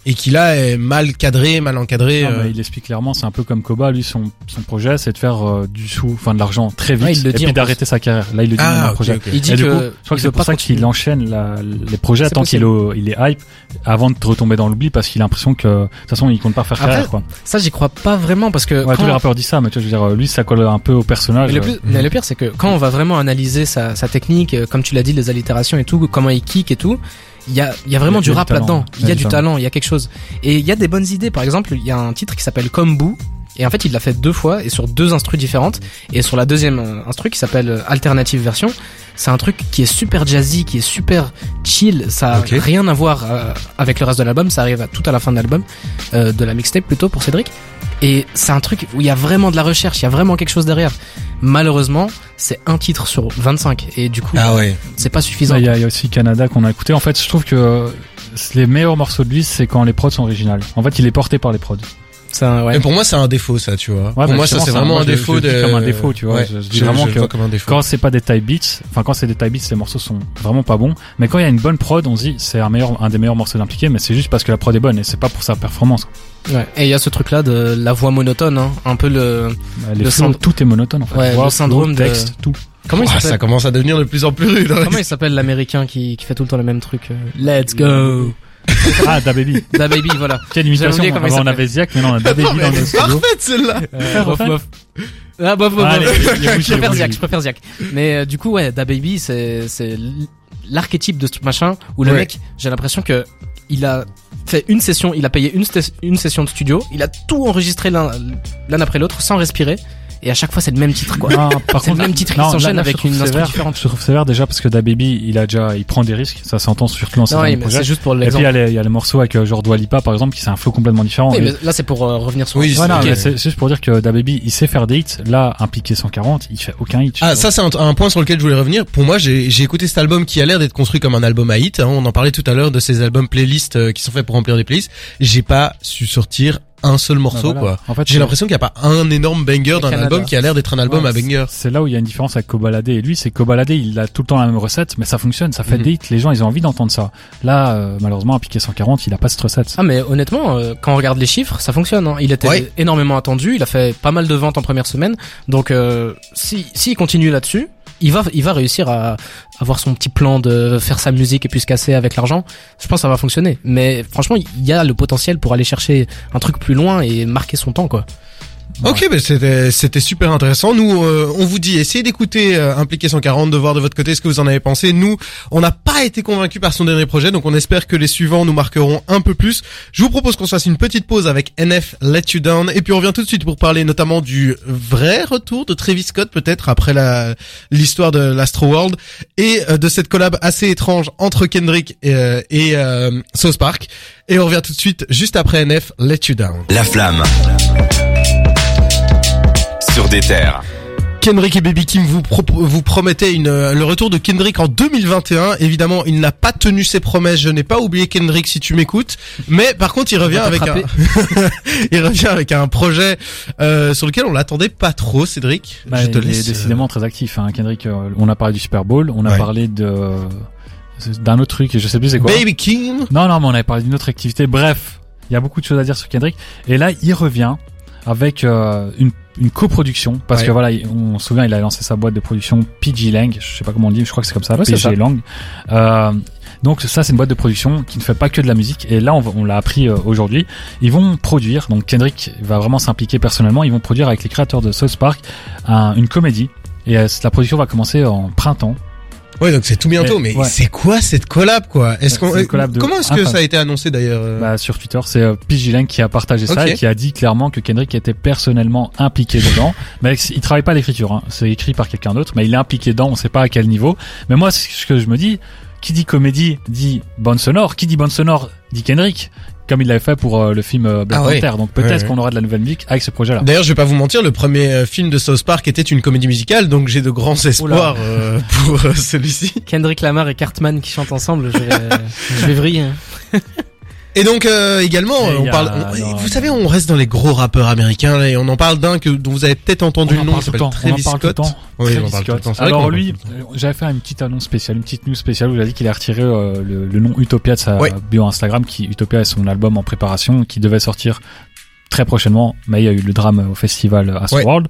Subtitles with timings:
[0.05, 2.23] et qui là est mal cadré, mal encadré.
[2.23, 2.43] Non, euh.
[2.43, 5.17] mais il explique clairement, c'est un peu comme Koba, lui son, son projet c'est de
[5.17, 7.53] faire euh, du sou, enfin de l'argent très vite Ouais, il le et dit, puis
[7.53, 8.25] d'arrêter sa carrière.
[8.33, 9.15] Là il le dit dans Ah, le ok, projet.
[9.15, 9.21] ok.
[9.31, 11.29] Il dit Et du que coup, je crois il que c'est pour ça qu'il enchaîne
[11.29, 13.41] la, les projets C'est tant qu'il est, au- il est hype
[13.85, 16.55] avant de retomber dans l'oubli parce qu'il a l'impression que de toute façon il compte
[16.55, 17.21] pas faire Après, carrière quoi.
[17.43, 19.69] Ça, j'y crois pas vraiment parce que Ouais, quand- tous les rappeurs disent ça, mais
[19.69, 21.49] tu vois, je veux dire, lui ça colle un peu au personnage.
[21.49, 23.95] mais le, plus- euh, mais le pire, c'est que quand on va vraiment analyser sa,
[23.95, 26.75] sa technique, euh, comme tu l'as dit, les allitérations et tout, comment il kick et
[26.75, 26.99] tout,
[27.47, 28.85] il y a, y a vraiment Il y a du du rap là-dedans.
[28.99, 30.09] Il y a du talent, il y a quelque chose.
[30.43, 31.31] Et il y a des bonnes idées.
[31.31, 33.15] Par exemple, il y a un titre qui s'appelle Kombu.
[33.61, 35.79] Et en fait, il l'a fait deux fois et sur deux instrus différentes.
[36.13, 38.69] Et sur la deuxième euh, instru qui s'appelle euh, Alternative Version,
[39.15, 41.31] c'est un truc qui est super jazzy, qui est super
[41.63, 42.05] chill.
[42.09, 44.49] Ça a rien à voir euh, avec le reste de l'album.
[44.49, 45.63] Ça arrive à tout à la fin de l'album,
[46.15, 47.51] euh, de la mixtape plutôt pour Cédric.
[48.01, 50.09] Et c'est un truc où il y a vraiment de la recherche, il y a
[50.09, 50.91] vraiment quelque chose derrière.
[51.41, 54.75] Malheureusement, c'est un titre sur 25 et du coup, Ah ouais.
[54.97, 55.55] c'est pas suffisant.
[55.55, 56.93] Il y, y a aussi Canada qu'on a écouté.
[56.93, 57.93] En fait, je trouve que
[58.55, 60.61] les meilleurs morceaux de lui, c'est quand les prods sont originales.
[60.75, 61.77] En fait, il est porté par les prods.
[62.41, 62.73] Un, ouais.
[62.73, 64.11] Mais pour moi, c'est un défaut, ça, tu vois.
[64.13, 65.61] pour bah, moi, ça, c'est ça, vraiment moi, un je- je défaut de...
[65.61, 66.35] comme un défaut, tu vois.
[66.35, 67.65] Ouais, Je- je dis vraiment que comme un défaut.
[67.69, 70.19] Quand c'est pas des type beats, enfin quand c'est des type beats, les morceaux sont
[70.41, 70.93] vraiment pas bons.
[71.19, 73.09] Mais quand il y a une bonne prod, on se dit c'est un meilleur, un
[73.09, 75.19] des meilleurs morceaux d'impliqué, mais c'est juste parce que la prod est bonne et c'est
[75.19, 76.07] pas pour sa performance.
[76.51, 76.65] Ouais.
[76.77, 78.71] Et il y a ce truc-là de la voix monotone, hein.
[78.85, 79.49] un peu le.
[79.77, 81.17] Bah, Le synd- tout est monotone en fait.
[81.17, 82.53] Ouais, Voix, le syndrome flow, de- texte, tout.
[82.87, 84.71] Comment il Ah, ça commence à devenir de plus en plus rude.
[84.71, 84.81] hein.
[84.83, 87.15] Comment il s'appelle l'américain qui, qui fait tout le temps le même truc euh,
[87.61, 88.33] Let's go
[89.07, 89.63] Ah, Da Baby.
[89.73, 90.39] Da Baby, voilà.
[90.53, 91.03] Quelle imitation.
[91.15, 93.19] Avant on avait Ziak, maintenant on a Da Baby dans le studio.
[93.19, 94.67] Parfaite, celle-là Euh, bof, bof.
[95.43, 95.85] Ah, bof, bof,
[96.59, 96.93] Je préfère.
[96.93, 97.61] Ziak, je préfère Ziak.
[97.93, 99.97] Mais euh, du coup, ouais, Da Baby, c'est c'est
[100.69, 103.23] l'archétype de ce machin où le mec, j'ai l'impression que
[103.69, 104.05] il a
[104.45, 105.63] fait une session, il a payé une,
[106.03, 108.11] une session de studio, il a tout enregistré l'un
[108.81, 109.77] après l'autre sans respirer.
[110.23, 111.29] Et à chaque fois, c'est le même titre, quoi.
[111.31, 113.45] Non, par C'est le contre, même titre qui s'enchaîne avec une sévère.
[113.45, 113.77] différente.
[113.81, 116.41] Je trouve sévère déjà parce que Da Baby, il a déjà, il prend des risques.
[116.43, 117.35] Ça s'entend surtout dans ses
[117.69, 118.45] c'est juste pour Et puis il y, l'exemple.
[118.45, 120.41] a les, il y a les morceaux avec euh, genre Dua Lipa par exemple qui
[120.41, 121.31] c'est un flow complètement différent.
[121.31, 122.59] Oui, mais là, c'est pour euh, revenir sur.
[122.59, 123.05] Oui, Ouais, non, Ok.
[123.05, 125.05] mais c'est c'est juste pour dire que DaBaby, il sait faire des hits.
[125.25, 127.17] Là, impliqué 140, il fait aucun hit.
[127.21, 127.35] Ah, vois.
[127.35, 128.85] ça c'est un, un point sur lequel je voulais revenir.
[128.85, 131.49] Pour moi, j'ai j'ai écouté cet album qui a l'air d'être construit comme un album
[131.49, 131.79] à hit.
[131.79, 131.87] hein.
[131.87, 134.35] On en parlait tout à l'heure de ces albums playlists euh, qui sont faits pour
[134.35, 134.91] remplir des playlists.
[135.19, 137.75] J'ai pas su sortir un seul morceau, Bah, voilà.
[137.77, 137.85] quoi.
[137.87, 140.41] En fait, J'ai l'impression qu'il n'y a pas un énorme banger d'un album qui a
[140.41, 141.45] l'air d'être un album Ouais, à banger.
[141.49, 143.97] C'est là où il y a une différence avec Kobalade et lui, c'est Kobalade, il
[143.99, 145.83] a tout le temps la même recette, mais ça fonctionne, ça fait Mhm.
[145.83, 147.11] des hits, les gens, ils ont envie d'entendre ça.
[147.43, 149.73] Là, euh, malheureusement, impliqué 140, il a pas cette recette.
[149.77, 152.07] Ah mais honnêtement, euh, quand on regarde les chiffres, ça fonctionne.
[152.07, 152.15] Hein.
[152.21, 152.71] Il était Ouais.
[152.77, 155.15] énormément attendu, il a fait pas mal de ventes en première semaine.
[155.47, 157.67] Donc euh, si s'il continue là-dessus,
[158.01, 159.17] il va il va réussir à
[159.59, 162.43] avoir son petit plan de faire sa musique et puis se casser avec l'argent.
[162.79, 163.59] Je pense que ça va fonctionner.
[163.63, 167.25] Mais franchement, il y a le potentiel pour aller chercher un truc plus loin et
[167.25, 168.05] marquer son temps quoi.
[168.83, 170.73] Ok, ben c'était c'était super intéressant.
[170.73, 174.15] Nous, euh, on vous dit, essayez d'écouter euh, Impliqué 140, de voir de votre côté
[174.15, 174.93] ce que vous en avez pensé.
[174.93, 175.17] Nous,
[175.51, 178.45] on n'a pas été convaincus par son dernier projet, donc on espère que les suivants
[178.45, 179.61] nous marqueront un peu plus.
[179.91, 182.81] Je vous propose qu'on se fasse une petite pause avec NF Let You Down, et
[182.81, 186.31] puis on revient tout de suite pour parler notamment du vrai retour de Travis Scott,
[186.31, 187.35] peut-être après la
[187.69, 188.95] l'histoire de l'Astro World
[189.37, 193.87] et euh, de cette collab assez étrange entre Kendrick et, euh, et euh, South Park.
[194.27, 196.63] Et on revient tout de suite juste après NF Let You Down.
[196.69, 197.23] La flamme.
[200.11, 200.61] Des terres.
[201.21, 204.67] Kendrick et Baby Kim vous, pro- vous promettaient une, euh, le retour de Kendrick en
[204.67, 205.53] 2021.
[205.59, 207.39] Évidemment, il n'a pas tenu ses promesses.
[207.39, 209.17] Je n'ai pas oublié Kendrick si tu m'écoutes.
[209.47, 210.75] Mais par contre, il revient avec un,
[211.91, 213.17] il revient avec un projet
[213.61, 215.83] euh, sur lequel on l'attendait pas trop, Cédric.
[215.87, 216.39] Bah, Je te il laisse.
[216.47, 217.85] est décidément très actif, hein, Kendrick.
[217.85, 219.37] euh, on a parlé du Super Bowl, on a Ouais.
[219.37, 220.15] parlé de
[221.23, 222.31] d'un autre truc, et je sais plus c'est quoi.
[222.31, 223.05] Baby Kim.
[223.11, 224.45] Non, non, mais on avait parlé d'une autre activité.
[224.47, 226.35] Bref, il y a beaucoup de choses à dire sur Kendrick.
[226.67, 227.55] Et là, il revient
[228.05, 230.19] avec euh, une, une coproduction.
[230.27, 230.47] Parce Ouais.
[230.47, 233.35] que voilà, il- on se souvient, il a lancé sa boîte de production PG Lang.
[233.39, 234.55] Je sais pas comment on dit, je crois que c'est comme ça.
[234.57, 234.65] Ouais.
[234.65, 235.19] PG Lang.
[235.71, 236.11] Euh,
[236.63, 238.85] donc ça, c'est une boîte de production qui ne fait pas que de la musique.
[238.89, 240.45] Et là, on, l'a appris euh, aujourd'hui.
[240.81, 241.67] Ils vont produire.
[241.69, 243.63] Donc Kendrick va vraiment s'impliquer personnellement.
[243.63, 245.21] Ils vont produire avec les créateurs de South Park
[245.67, 246.49] un- une comédie.
[246.87, 248.75] Et euh, la production va commencer en printemps.
[249.41, 250.19] Ouais, donc c'est tout bientôt.
[250.19, 250.47] Mais, Mais, ouais.
[250.47, 251.97] c'est quoi cette collab, quoi?
[251.99, 254.39] Est-ce qu'on, de- comment est-ce que ça a été annoncé d'ailleurs euh?
[254.39, 257.59] Bah, sur Twitter, c'est euh, qui a partagé ça et qui a dit clairement que
[257.59, 259.73] Kendrick était personnellement impliqué dedans.
[260.03, 261.23] mais il travaille pas à l'écriture, hein.
[261.27, 263.67] c'est écrit par quelqu'un d'autre, mais il est impliqué dedans, on sait pas à quel
[263.67, 263.97] niveau.
[264.29, 265.39] Mais moi, ce que je me dis,
[265.81, 269.31] qui dit comédie dit bande sonore, qui dit bande sonore dit Kendrick,
[269.71, 271.39] comme il l'avait fait pour euh, le film euh, Black Ah ouais.
[271.39, 271.55] Panther.
[271.57, 273.39] Donc peut-être Ouais, qu'on aura de la nouvelle musique avec ce projet-là.
[273.41, 276.01] D'ailleurs, je vais pas vous mentir, le premier euh, film de South Park était une
[276.01, 279.53] comédie musicale, donc j'ai de grands espoirs euh, pour euh, celui-ci.
[279.65, 281.69] Kendrick Lamar et Cartman qui chantent ensemble, je vais,
[282.41, 282.83] je vais vriller.
[284.13, 285.71] Et donc euh, également, Et on y a- parle.
[285.73, 286.27] on- non, vous non.
[286.27, 289.31] savez, on reste dans les gros rappeurs américains et on en parle d'un que dont
[289.31, 290.31] vous avez peut-être entendu On le nom.
[290.33, 291.35] parle tout temps, on en Travis parle tout le Scott.
[291.47, 291.57] temps.
[291.79, 292.43] Oui, Travis on parle tout le Scott.
[292.43, 292.51] temps.
[292.63, 293.49] Vrai qu'on Alors lui, tout temps.
[293.55, 295.87] j'avais fait une petite annonce spéciale, une petite news spéciale où il a dit qu'il
[295.87, 297.77] a retiré euh, le, le nom Utopia de sa
[298.09, 301.21] bio Instagram, qui Utopia est son album en préparation, qui devait sortir
[301.89, 304.67] très prochainement, mais il y a eu le drame au festival Astroworld.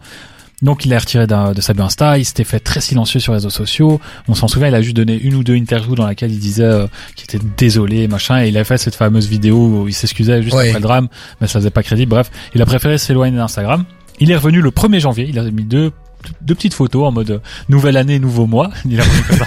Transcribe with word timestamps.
Donc 0.62 0.86
il 0.86 0.89
l'a 0.89 1.00
retiré 1.00 1.26
de 1.28 1.62
sa 1.62 1.74
Insta, 1.78 2.17
il 2.19 2.26
s'était 2.26 2.43
fait 2.43 2.60
très 2.60 2.82
silencieux 2.82 3.19
sur 3.19 3.34
les 3.34 3.38
réseaux 3.38 3.50
sociaux. 3.50 4.00
On 4.28 4.36
s'en 4.36 4.47
souvient, 4.47 4.67
il 4.67 4.76
a 4.76 4.82
juste 4.82 4.95
donné 4.95 5.17
une 5.19 5.34
ou 5.36 5.43
deux 5.43 5.56
interviews 5.56 5.95
dans 5.95 6.06
laquelle 6.06 6.32
il 6.32 6.39
disait 6.39 6.63
euh, 6.63 6.88
qu'il 7.15 7.24
était 7.24 7.45
désolé, 7.58 8.08
machin, 8.08 8.43
et 8.43 8.50
il 8.50 8.58
a 8.58 8.63
fait 8.63 8.78
cette 8.78 8.95
fameuse 8.95 9.28
vidéo 9.28 9.58
où 9.84 9.88
il 9.88 9.93
s'excusait 9.93 10.43
juste 10.43 10.56
Ouais. 10.56 10.67
après 10.67 10.80
le 10.80 10.84
drame, 10.84 11.08
mais 11.39 11.47
ça 11.47 11.60
faisait 11.60 11.71
pas 11.71 11.82
crédible. 11.84 12.10
Bref, 12.12 12.30
il 12.54 12.62
a 12.62 12.65
préféré 12.65 12.97
s'éloigner 12.97 13.38
d'Instagram. 13.38 13.86
Il 14.19 14.30
est 14.30 14.36
revenu 14.36 14.62
le 14.62 14.69
1er 14.69 15.00
janvier, 15.00 15.26
il 15.28 15.39
a 15.39 15.43
mis 15.50 15.63
deux 15.63 15.91
deux 16.41 16.54
petites 16.54 16.76
photos 16.76 17.08
en 17.08 17.12
mode 17.12 17.32
euh, 17.32 17.39
nouvelle 17.67 17.97
année, 17.97 18.19
nouveau 18.19 18.45
mois. 18.45 18.69
Il 18.86 18.97
comme 19.28 19.38
ça. 19.38 19.45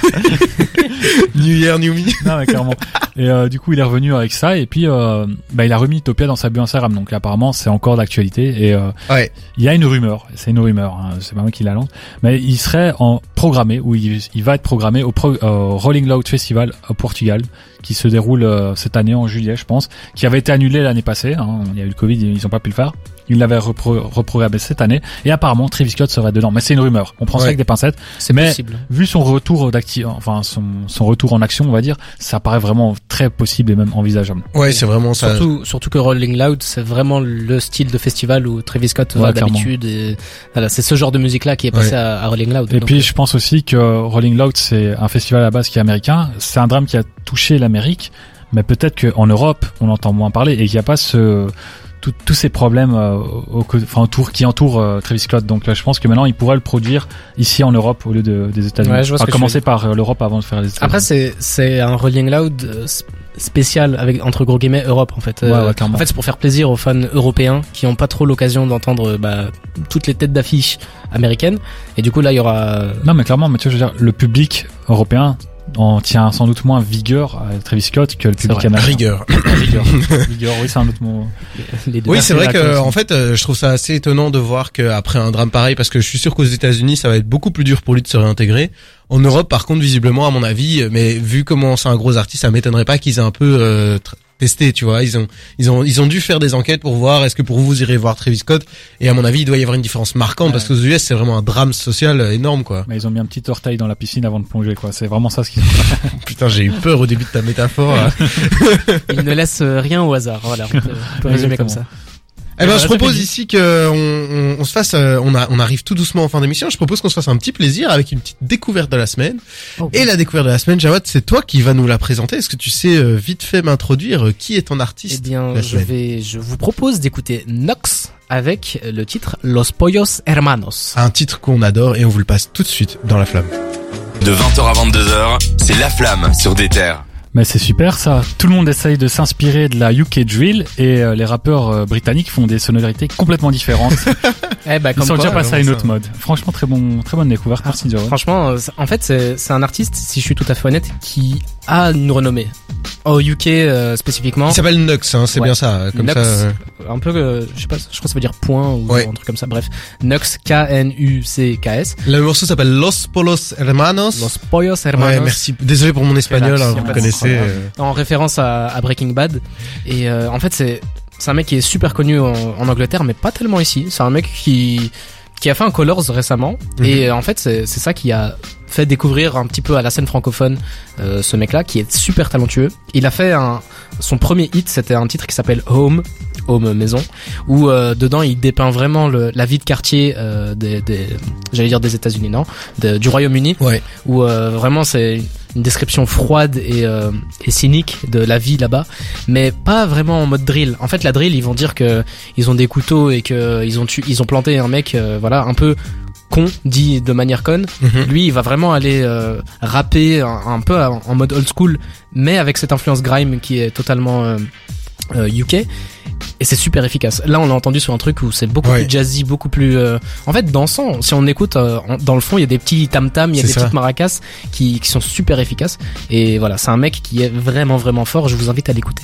New 1.35 1.55
Year, 1.57 1.79
New 1.79 1.93
Me. 1.95 2.01
non, 2.27 2.39
mais 2.39 2.47
clairement. 2.47 2.75
Et 3.17 3.29
euh, 3.29 3.49
du 3.49 3.61
coup, 3.61 3.73
il 3.73 3.79
est 3.79 3.83
revenu 3.83 4.15
avec 4.15 4.33
ça 4.33 4.57
et 4.57 4.67
puis 4.67 4.87
euh, 4.87 5.27
bah, 5.53 5.65
il 5.65 5.73
a 5.73 5.77
remis 5.79 5.99
Utopia 5.99 6.27
dans 6.27 6.37
sa 6.37 6.49
Instagram. 6.55 6.93
Donc 6.93 7.13
apparemment, 7.13 7.53
c'est 7.53 7.71
encore 7.71 7.97
d'actualité 7.97 8.67
et 8.67 8.75
euh, 8.75 8.91
Ouais. 9.11 9.31
il 9.57 9.65
y 9.65 9.69
a 9.69 9.75
une 9.75 9.85
rumeur, 9.85 10.27
c'est 10.35 10.51
une 10.51 10.59
rumeur, 10.59 10.95
hein, 10.95 11.11
c'est 11.21 11.35
pas 11.35 11.43
moi 11.43 11.51
qui 11.51 11.63
la 11.65 11.75
lance, 11.75 11.89
mais 12.23 12.41
il 12.41 12.57
serait 12.57 12.93
en 12.99 13.21
programmé 13.35 13.79
ou 13.81 13.95
il, 13.95 14.21
il 14.35 14.43
va 14.43 14.55
être 14.57 14.63
programmé 14.63 15.03
au 15.03 15.13
pro- 15.13 15.35
euh, 15.43 15.69
Rolling 15.71 16.07
Loud 16.09 16.27
Festival 16.27 16.73
au 16.89 16.95
Portugal 16.95 17.43
qui 17.83 17.95
se 17.95 18.09
déroule 18.09 18.45
euh, 18.45 18.75
cette 18.75 18.97
année 18.97 19.15
en 19.15 19.27
juillet, 19.27 19.57
je 19.57 19.65
pense, 19.67 19.91
qui 20.15 20.25
avait 20.27 20.39
été 20.39 20.51
annulé 20.53 20.81
l'année 20.83 21.03
passée. 21.03 21.35
Hein, 21.35 21.61
il 21.75 21.79
y 21.79 21.83
a 21.83 21.85
eu 21.85 21.89
le 21.89 21.95
Covid, 21.95 22.17
ils 22.17 22.47
ont 22.47 22.49
pas 22.51 22.59
pu 22.61 22.71
le 22.71 22.75
faire. 22.75 22.93
Il 23.29 23.39
l'avait 23.39 23.59
repro- 23.59 24.01
reprogrammé 24.01 24.59
cette 24.59 24.81
année 24.83 25.01
et 25.25 25.31
apparemment 25.31 25.69
Travis 25.69 25.91
Scott 25.91 26.11
serait 26.11 26.33
dedans. 26.33 26.51
Mais 26.51 26.61
c'est 26.61 26.75
une 26.75 26.81
rumeur. 26.81 27.15
On 27.21 27.27
prend 27.27 27.39
ça 27.39 27.47
avec 27.47 27.57
des 27.59 27.65
pincettes. 27.65 27.97
C'est 28.19 28.33
Mais- 28.33 28.47
possible. 28.49 28.79
Vu 28.91 29.07
son 29.07 29.23
retour 29.23 29.71
d'activité, 29.71 30.07
enfin 30.11 30.43
son 30.43 30.63
son 30.87 31.05
retour 31.07 31.33
en 31.33 31.42
action, 31.42 31.64
on 31.68 31.72
va 31.72 31.81
dire, 31.81 31.96
ça 32.18 32.40
paraît 32.40 32.59
vraiment 32.59 32.94
très 33.09 33.31
possible 33.31 33.72
et 33.72 33.77
même 33.77 33.92
envisageable. 33.94 34.42
Ouais, 34.55 34.72
c'est 34.72 34.87
vraiment 34.87 35.14
ça. 35.14 35.37
Surtout, 35.37 35.64
surtout 35.64 35.90
que 35.90 35.98
Rolling 35.98 36.37
Loud, 36.38 36.62
c'est 36.62 36.83
vraiment 36.83 37.20
le 37.20 37.61
style 37.61 37.90
de 37.90 37.98
festival 37.98 38.46
où 38.46 38.62
Travis 38.62 38.88
Scott 38.88 39.14
Ouais, 39.16 39.22
va 39.22 39.33
d'habitude. 39.33 39.87
Voilà, 40.53 40.68
c'est 40.68 40.83
ce 40.83 40.94
genre 40.94 41.12
de 41.12 41.18
musique-là 41.18 41.57
qui 41.57 41.66
est 41.66 41.70
passé 41.70 41.90
Ouais. 41.90 41.96
à, 41.96 42.22
à 42.22 42.27
Rolling 42.29 42.53
Loud. 42.53 42.72
Et 42.72 42.79
Donc, 42.81 42.87
puis 42.87 43.00
je 43.00 43.12
pense 43.12 43.35
aussi 43.35 43.62
que 43.64 43.77
Rolling 43.77 44.37
Loud 44.37 44.57
c'est 44.57 44.94
un 44.96 45.09
festival 45.09 45.42
à 45.42 45.44
la 45.46 45.50
base 45.50 45.68
qui 45.68 45.79
est 45.79 45.81
américain. 45.81 46.31
C'est 46.38 46.61
un 46.61 46.66
drame 46.66 46.87
qui 46.87 46.96
a 46.96 47.03
touché 47.24 47.59
l'Amérique, 47.59 48.12
mais 48.53 48.62
peut-être 48.62 49.00
qu'en 49.11 49.27
Europe 49.27 49.64
on 49.81 49.88
entend 49.88 50.12
moins 50.12 50.31
parler 50.31 50.53
et 50.55 50.57
qu'il 50.66 50.72
n'y 50.72 50.79
a 50.79 50.83
pas 50.83 50.96
ce 50.96 51.46
tous 52.12 52.35
ces 52.35 52.49
problèmes 52.49 52.95
euh, 52.95 53.17
au, 53.17 53.64
enfin, 53.75 54.03
autour 54.03 54.33
qui 54.33 54.45
entourent 54.47 54.81
euh, 54.81 55.01
Travis 55.01 55.21
Scott. 55.21 55.47
Donc 55.47 55.67
là, 55.67 55.75
je 55.75 55.83
pense 55.83 55.99
que 55.99 56.09
maintenant 56.09 56.25
il 56.27 56.35
pourrait 56.35 56.55
le 56.57 56.61
produire 56.61 57.09
ici 57.38 57.62
en 57.64 57.73
Europe 57.73 58.05
au 58.07 58.12
lieu 58.12 58.23
de, 58.23 58.51
des 58.53 58.67
États-Unis. 58.67 58.95
Ouais, 58.95 59.12
Enfin, 59.12 59.25
commencer 59.27 59.61
par 59.61 59.87
euh, 59.87 59.95
l'Europe 59.95 60.21
avant 60.23 60.38
de 60.38 60.45
faire 60.45 60.61
les 60.61 60.69
États-Unis. 60.69 60.85
Après, 60.87 61.01
c'est 61.01 61.35
c'est 61.38 61.81
un 61.81 61.95
Rolling 61.97 62.31
Loud 62.31 62.62
euh, 62.64 62.87
spécial 63.37 63.97
avec 63.99 64.25
entre 64.25 64.45
gros 64.45 64.59
guillemets 64.59 64.85
Europe 64.87 65.12
en 65.17 65.21
fait. 65.21 65.43
Ouais, 65.43 65.49
Euh, 65.51 65.69
ouais, 65.69 65.83
en 65.83 65.97
fait, 65.97 66.07
c'est 66.07 66.14
pour 66.14 66.25
faire 66.25 66.37
plaisir 66.37 66.71
aux 66.71 66.77
fans 66.77 66.95
européens 67.12 67.62
qui 67.73 67.87
ont 67.87 67.95
pas 67.97 68.07
trop 68.07 68.27
l'occasion 68.27 68.67
d'entendre 68.67 69.17
bah, 69.17 69.47
toutes 69.90 70.07
les 70.07 70.14
têtes 70.14 70.33
d'affiche 70.33 70.79
américaines. 71.12 71.59
Et 71.97 72.03
du 72.03 72.11
coup, 72.12 72.21
là, 72.21 72.33
il 72.33 72.37
y 72.37 72.40
aura. 72.40 72.85
Non, 73.05 73.14
mais 73.14 73.25
clairement, 73.25 73.49
mais 73.49 73.59
tu 73.59 73.69
vois, 73.69 73.77
je 73.79 73.85
veux 73.85 73.90
dire, 73.90 73.95
le 73.99 74.12
public 74.12 74.67
européen 74.88 75.37
en 75.77 76.00
tient 76.00 76.31
sans 76.31 76.46
doute 76.46 76.64
moins 76.64 76.81
vigueur 76.81 77.42
à 77.42 77.59
Travis 77.59 77.83
Scott 77.83 78.16
que 78.16 78.29
le 78.29 78.35
public 78.35 78.64
américain. 78.64 78.87
Rigueur. 78.87 79.27
Vigueur. 79.57 79.85
vigueur, 80.29 80.55
oui, 80.61 80.68
c'est 80.68 80.79
un 80.79 80.88
autre 80.88 81.03
mot. 81.03 81.27
les 81.87 82.00
deux. 82.00 82.11
Oui, 82.11 82.18
c'est 82.20 82.35
vrai 82.35 82.48
que 82.48 82.79
en 82.79 82.92
fait, 82.92 83.11
euh, 83.12 83.35
je 83.35 83.42
trouve 83.42 83.57
ça 83.57 83.70
assez 83.70 83.94
étonnant 83.94 84.31
de 84.31 84.38
voir 84.38 84.72
qu'après 84.72 85.18
un 85.18 85.31
drame 85.31 85.50
pareil, 85.50 85.74
parce 85.74 85.88
que 85.88 86.00
je 86.00 86.07
suis 86.07 86.18
sûr 86.18 86.35
qu'aux 86.35 86.44
États-Unis, 86.44 86.96
ça 86.96 87.09
va 87.09 87.16
être 87.16 87.29
beaucoup 87.29 87.50
plus 87.50 87.64
dur 87.64 87.83
pour 87.83 87.94
lui 87.94 88.03
de 88.03 88.09
se 88.09 88.16
réintégrer. 88.16 88.70
En 89.09 89.18
Europe, 89.18 89.48
par 89.48 89.66
contre, 89.66 89.81
visiblement, 89.81 90.27
à 90.27 90.31
mon 90.31 90.42
avis, 90.42 90.83
euh, 90.83 90.88
mais 90.90 91.14
vu 91.14 91.44
comment 91.44 91.77
c'est 91.77 91.88
un 91.88 91.96
gros 91.96 92.16
artiste, 92.16 92.42
ça 92.42 92.50
m'étonnerait 92.50 92.85
pas 92.85 92.98
qu'ils 92.98 93.16
aient 93.18 93.22
un 93.22 93.31
peu 93.31 93.57
euh, 93.61 93.98
testé, 94.38 94.73
tu 94.73 94.85
vois. 94.85 95.03
Ils 95.03 95.16
ont, 95.16 95.27
ils 95.59 95.70
ont, 95.70 95.85
ils 95.85 96.01
ont 96.01 96.07
dû 96.07 96.20
faire 96.20 96.38
des 96.38 96.55
enquêtes 96.55 96.81
pour 96.81 96.94
voir 96.97 97.25
est-ce 97.25 97.37
que 97.37 97.42
pour 97.42 97.59
vous, 97.59 97.66
vous 97.66 97.83
irez 97.83 97.97
voir 97.97 98.16
Travis 98.16 98.38
Scott. 98.38 98.64
Et 99.01 99.09
à 99.09 99.14
mon 99.14 99.25
avis, 99.25 99.40
il 99.40 99.44
doit 99.44 99.57
y 99.57 99.62
avoir 99.62 99.75
une 99.75 99.83
différence 99.83 100.14
marquante 100.14 100.49
Ouais. 100.49 100.53
parce 100.53 100.66
qu'aux 100.68 100.75
US, 100.77 101.03
c'est 101.03 101.14
vraiment 101.14 101.38
un 101.38 101.42
drame 101.42 101.73
social 101.73 102.20
énorme, 102.33 102.64
quoi. 102.64 102.85
Mais 102.88 102.97
ils 102.97 103.07
ont 103.07 103.11
mis 103.11 103.20
un 103.20 103.27
petit 103.27 103.42
orteil 103.49 103.77
dans 103.77 103.87
la 103.87 103.94
piscine 103.97 104.25
avant 104.25 104.40
de 104.40 104.47
plonger, 104.47 104.75
quoi. 104.75 104.92
C'est 104.92 105.07
vraiment 105.07 105.31
ça 105.31 105.44
ce 105.44 105.51
qu'ils 105.51 105.62
Putain, 106.27 106.49
j'ai 106.49 106.64
eu 106.64 106.70
peur 106.73 107.01
au 107.01 107.07
début 107.07 107.25
de 107.25 107.29
ta 107.31 107.42
métaphore. 107.42 107.94
là. 107.94 108.11
Il 109.12 109.20
ne 109.23 109.33
laisse 109.33 109.61
euh, 109.61 109.81
rien 109.81 110.03
au 110.03 110.12
hasard. 110.14 110.40
Voilà, 110.42 110.66
on 110.66 110.68
peut, 110.81 110.90
on 111.18 111.20
peut 111.23 111.29
résumer 111.29 111.57
comme 111.57 111.68
ça. 111.68 111.85
Eh 112.57 112.61
ben, 112.61 112.67
Voilà, 112.67 112.81
je 112.81 112.87
propose 112.87 113.19
ici 113.19 113.47
que 113.47 113.88
on, 113.88 114.57
on, 114.57 114.61
on 114.61 114.64
se 114.64 114.73
fasse, 114.73 114.95
euh, 114.95 115.19
on, 115.23 115.35
a, 115.35 115.49
on 115.51 115.59
arrive 115.59 115.83
tout 115.83 115.95
doucement 115.95 116.25
en 116.25 116.29
fin 116.29 116.40
d'émission. 116.40 116.71
Je 116.71 116.77
propose 116.77 117.01
qu'on 117.01 117.09
se 117.09 117.14
fasse 117.14 117.29
un 117.29 117.37
petit 117.37 117.53
plaisir 117.53 117.90
avec 117.90 118.12
une 118.12 118.21
petite 118.21 118.37
découverte 118.40 118.90
de 118.90 118.97
la 118.97 119.07
semaine. 119.07 119.38
Oh, 119.81 119.90
Et 119.93 120.05
la 120.05 120.17
découverte 120.17 120.47
de 120.47 120.51
la 120.53 120.59
semaine, 120.59 120.79
Jawad, 120.79 121.03
c'est 121.07 121.27
toi 121.27 121.43
qui 121.43 121.62
vas 121.62 121.75
nous 121.75 121.87
la 121.87 121.99
présenter. 121.99 122.37
Est-ce 122.37 122.49
que 122.49 122.57
tu 122.57 122.71
sais 122.71 122.97
euh, 122.97 123.14
vite 123.17 123.43
fait 123.43 123.62
m'introduire 123.62 124.27
euh, 124.27 124.33
qui 124.37 124.57
est 124.57 124.62
ton 124.69 124.79
Eh 124.79 124.83
artiste 124.83 125.23
bien, 125.25 125.53
la 125.55 125.62
je 125.62 125.77
vais, 125.79 126.23
je 126.23 126.38
vous 126.38 126.57
propose 126.57 127.01
d'écouter 127.01 127.45
Nox 127.49 128.12
avec 128.29 128.81
le 128.85 129.05
titre 129.05 129.37
Los 129.43 129.73
Pollos 129.77 130.23
Hermanos. 130.27 130.95
Un 130.97 131.11
titre 131.11 131.40
qu'on 131.40 131.61
adore 131.62 131.97
et 131.97 132.05
on 132.05 132.09
vous 132.09 132.19
le 132.21 132.25
passe 132.25 132.51
tout 132.53 132.62
de 132.62 132.69
suite 132.69 132.99
dans 133.05 133.19
la 133.19 133.27
flamme. 133.27 133.47
De 134.23 134.33
20h 134.33 134.61
à 134.62 134.73
22h, 134.73 135.38
c'est 135.62 135.79
La 135.79 135.90
Flamme 135.90 136.33
sur 136.33 136.55
des 136.55 136.69
terres. 136.69 137.05
Mais 137.35 137.42
c'est 137.44 137.59
super 137.59 137.99
ça. 137.99 138.23
Tout 138.38 138.47
le 138.47 138.55
monde 138.55 138.68
essaye 138.68 138.97
de 138.97 139.09
s'inspirer 139.09 139.68
de 139.68 139.77
la 139.79 139.92
UK 139.92 140.20
drill 140.20 140.64
et 140.79 141.03
euh, 141.03 141.16
les 141.16 141.25
rappeurs 141.25 141.68
euh, 141.70 141.85
britanniques 141.85 142.31
font 142.31 142.47
des 142.47 142.61
sonorités 142.61 143.09
complètement 143.09 143.51
différentes. 143.51 143.94
Eh 144.66 144.79
ben, 144.79 144.92
Ils 144.92 144.94
comme 144.94 145.05
sont 145.07 145.16
quoi, 145.16 145.25
déjà 145.25 145.31
passés 145.31 145.55
à 145.57 145.59
une 145.59 145.66
ça. 145.66 145.73
autre 145.73 145.85
mode. 145.85 146.07
Franchement, 146.18 146.51
très 146.51 146.66
bon, 146.66 147.03
très 147.03 147.18
bonne 147.18 147.29
découverte. 147.29 147.62
Merci 147.66 147.90
Joe. 147.90 148.01
Franchement, 148.07 148.49
euh, 148.49 148.57
en 148.79 148.87
fait, 148.87 149.03
c'est 149.03 149.37
c'est 149.37 149.53
un 149.53 149.62
artiste, 149.62 149.94
si 149.94 150.20
je 150.20 150.25
suis 150.25 150.35
tout 150.35 150.47
à 150.49 150.55
fait 150.55 150.66
honnête, 150.68 150.87
qui 151.03 151.42
a 151.66 151.90
une 151.90 152.11
renommée. 152.11 152.49
Au 153.05 153.20
UK 153.20 153.47
euh, 153.49 153.94
spécifiquement, 153.97 154.49
Il 154.49 154.55
s'appelle 154.55 154.83
Nux, 154.83 154.92
hein, 155.12 155.27
c'est 155.27 155.38
Ouais. 155.40 155.49
bien 155.49 155.55
ça. 155.55 155.88
Comme 155.94 156.07
Nux. 156.07 156.14
ça. 156.14 156.18
euh, 156.20 156.51
un 156.88 156.99
peu, 156.99 157.11
euh, 157.14 157.42
je 157.55 157.61
sais 157.61 157.66
pas, 157.66 157.77
je 157.77 157.83
crois 157.99 158.05
que 158.05 158.09
ça 158.09 158.14
veut 158.14 158.20
dire 158.20 158.33
point 158.33 158.70
ou 158.70 158.87
Ouais. 158.90 159.07
un 159.07 159.12
truc 159.12 159.27
comme 159.27 159.37
ça. 159.37 159.47
Bref, 159.47 159.66
Nux, 160.03 160.38
K-N-U-C-K-S. 160.47 161.97
Le 162.07 162.20
morceau 162.23 162.47
s'appelle 162.47 162.73
Los 162.75 163.07
Polos 163.12 163.55
Hermanos. 163.59 164.18
Los 164.18 164.38
Pollos 164.51 164.77
Hermanos. 164.87 165.14
Ouais, 165.18 165.20
merci. 165.20 165.55
Désolé 165.61 165.92
pour 165.92 166.05
mon 166.05 166.16
espagnol, 166.16 166.62
hein, 166.62 166.75
vous 166.75 166.90
connaissez. 166.90 167.24
En 167.79 167.93
référence 167.93 168.39
à, 168.39 168.67
à 168.67 168.81
Breaking 168.81 169.09
Bad. 169.09 169.41
Et 169.87 170.09
euh, 170.09 170.31
en 170.31 170.41
fait, 170.41 170.53
c'est 170.53 170.81
c'est 171.19 171.31
un 171.31 171.35
mec 171.35 171.47
qui 171.47 171.57
est 171.57 171.61
super 171.61 171.95
connu 171.95 172.19
en, 172.19 172.33
en 172.33 172.69
Angleterre, 172.69 173.05
mais 173.05 173.15
pas 173.15 173.33
tellement 173.33 173.61
ici. 173.61 173.87
C'est 173.91 174.03
un 174.03 174.11
mec 174.11 174.29
qui 174.33 174.91
qui 175.41 175.51
a 175.51 175.55
fait 175.55 175.65
un 175.65 175.71
Colors 175.71 176.05
récemment. 176.09 176.59
Mhm. 176.79 176.85
Et 176.85 177.09
euh, 177.09 177.15
en 177.15 177.23
fait, 177.23 177.39
c'est 177.39 177.67
ça 177.67 177.93
qui 177.93 178.13
a 178.13 178.37
fait 178.75 178.87
découvrir 178.87 179.37
un 179.37 179.47
petit 179.47 179.61
peu 179.63 179.77
à 179.77 179.83
la 179.83 179.91
scène 179.91 180.07
francophone 180.07 180.59
euh, 181.01 181.23
ce 181.23 181.37
mec-là, 181.37 181.65
qui 181.65 181.79
est 181.79 181.91
super 181.95 182.29
talentueux. 182.29 182.69
Il 182.93 183.07
a 183.07 183.11
fait 183.11 183.33
un 183.33 183.61
son 184.01 184.19
premier 184.19 184.51
hit, 184.53 184.69
c'était 184.69 184.95
un 184.95 185.07
titre 185.07 185.27
qui 185.27 185.35
s'appelle 185.35 185.63
Home. 185.67 186.03
Home 186.47 186.75
maison 186.75 187.03
où 187.49 187.71
euh, 187.71 187.95
dedans 187.95 188.21
il 188.21 188.39
dépeint 188.39 188.71
vraiment 188.71 189.09
le, 189.09 189.31
la 189.35 189.47
vie 189.47 189.57
de 189.57 189.65
quartier 189.65 190.15
euh, 190.19 190.55
des, 190.55 190.83
des 190.83 191.07
j'allais 191.55 191.69
dire 191.71 191.81
des 191.81 191.95
États-Unis 191.95 192.29
non 192.29 192.45
de- 192.81 192.99
du 192.99 193.09
Royaume-Uni 193.09 193.57
Ouais. 193.61 193.81
où 194.05 194.19
vraiment 194.21 194.85
c'est 194.85 195.23
une 195.57 195.63
description 195.63 196.05
froide 196.05 196.57
et, 196.59 196.85
euh, 196.85 197.11
et 197.47 197.51
cynique 197.51 197.97
de 198.11 198.19
la 198.19 198.39
vie 198.39 198.59
là-bas, 198.59 198.85
mais 199.27 199.53
pas 199.53 199.87
vraiment 199.87 200.21
en 200.21 200.27
mode 200.27 200.45
drill. 200.45 200.77
En 200.81 200.89
fait, 200.89 201.03
la 201.05 201.13
drill, 201.13 201.35
ils 201.35 201.43
vont 201.45 201.55
dire 201.55 201.75
que 201.75 202.05
ils 202.37 202.51
ont 202.51 202.55
des 202.57 202.67
couteaux 202.67 203.11
et 203.11 203.23
que 203.23 203.65
ils 203.65 203.79
ont 203.81 203.87
tu, 203.87 204.05
ils 204.09 204.21
ont 204.21 204.27
planté 204.27 204.59
un 204.59 204.69
mec, 204.69 204.95
euh, 204.97 205.17
voilà, 205.21 205.45
un 205.45 205.55
peu 205.55 205.77
con, 206.35 206.47
dit 206.64 207.01
de 207.01 207.12
manière 207.12 207.42
conne. 207.42 207.66
mhm. 207.81 208.05
Lui, 208.09 208.27
il 208.27 208.33
va 208.33 208.42
vraiment 208.42 208.73
aller 208.73 209.01
euh, 209.03 209.40
rapper 209.61 210.20
un, 210.20 210.40
un 210.47 210.61
peu 210.61 210.83
en, 210.83 211.01
en 211.07 211.14
mode 211.14 211.33
old 211.33 211.47
school, 211.49 211.79
mais 212.14 212.38
avec 212.38 212.59
cette 212.59 212.73
influence 212.73 213.03
grime 213.03 213.40
qui 213.40 213.59
est 213.61 213.70
totalement 213.70 214.25
euh, 214.25 214.38
euh, 215.16 215.29
UK. 215.29 215.55
Et 216.40 216.44
c'est 216.44 216.57
super 216.57 216.85
efficace. 216.85 217.23
Là, 217.27 217.38
on 217.40 217.47
l'a 217.47 217.55
entendu 217.55 217.79
sur 217.81 217.92
un 217.94 217.99
truc 217.99 218.23
où 218.23 218.33
c'est 218.33 218.47
beaucoup 218.47 218.70
Ouais. 218.70 218.83
plus 218.85 218.90
jazzy, 218.90 219.25
beaucoup 219.25 219.49
plus, 219.49 219.77
euh, 219.77 219.99
en 220.27 220.33
fait, 220.33 220.51
dansant. 220.51 221.01
Si 221.03 221.12
on 221.14 221.27
écoute, 221.27 221.57
euh, 221.57 221.79
en- 221.88 221.97
dans 221.99 222.14
le 222.14 222.20
fond, 222.20 222.38
il 222.38 222.40
y 222.40 222.44
a 222.44 222.47
des 222.49 222.59
petits 222.59 222.88
tam 222.88 223.11
tam, 223.11 223.31
il 223.31 223.37
y 223.37 223.40
a 223.40 223.42
des 223.42 223.49
ça. 223.49 223.61
petites 223.61 223.75
maracas 223.75 224.20
qui, 224.53 224.81
qui 224.81 224.88
sont 224.88 225.01
super 225.01 225.38
efficaces. 225.40 225.79
Et 226.11 226.38
voilà, 226.38 226.57
c'est 226.59 226.70
un 226.70 226.77
mec 226.77 227.01
qui 227.03 227.23
est 227.23 227.29
vraiment 227.33 227.77
vraiment 227.77 228.05
fort. 228.05 228.29
Je 228.29 228.37
vous 228.37 228.49
invite 228.51 228.68
à 228.68 228.73
l'écouter. 228.73 229.03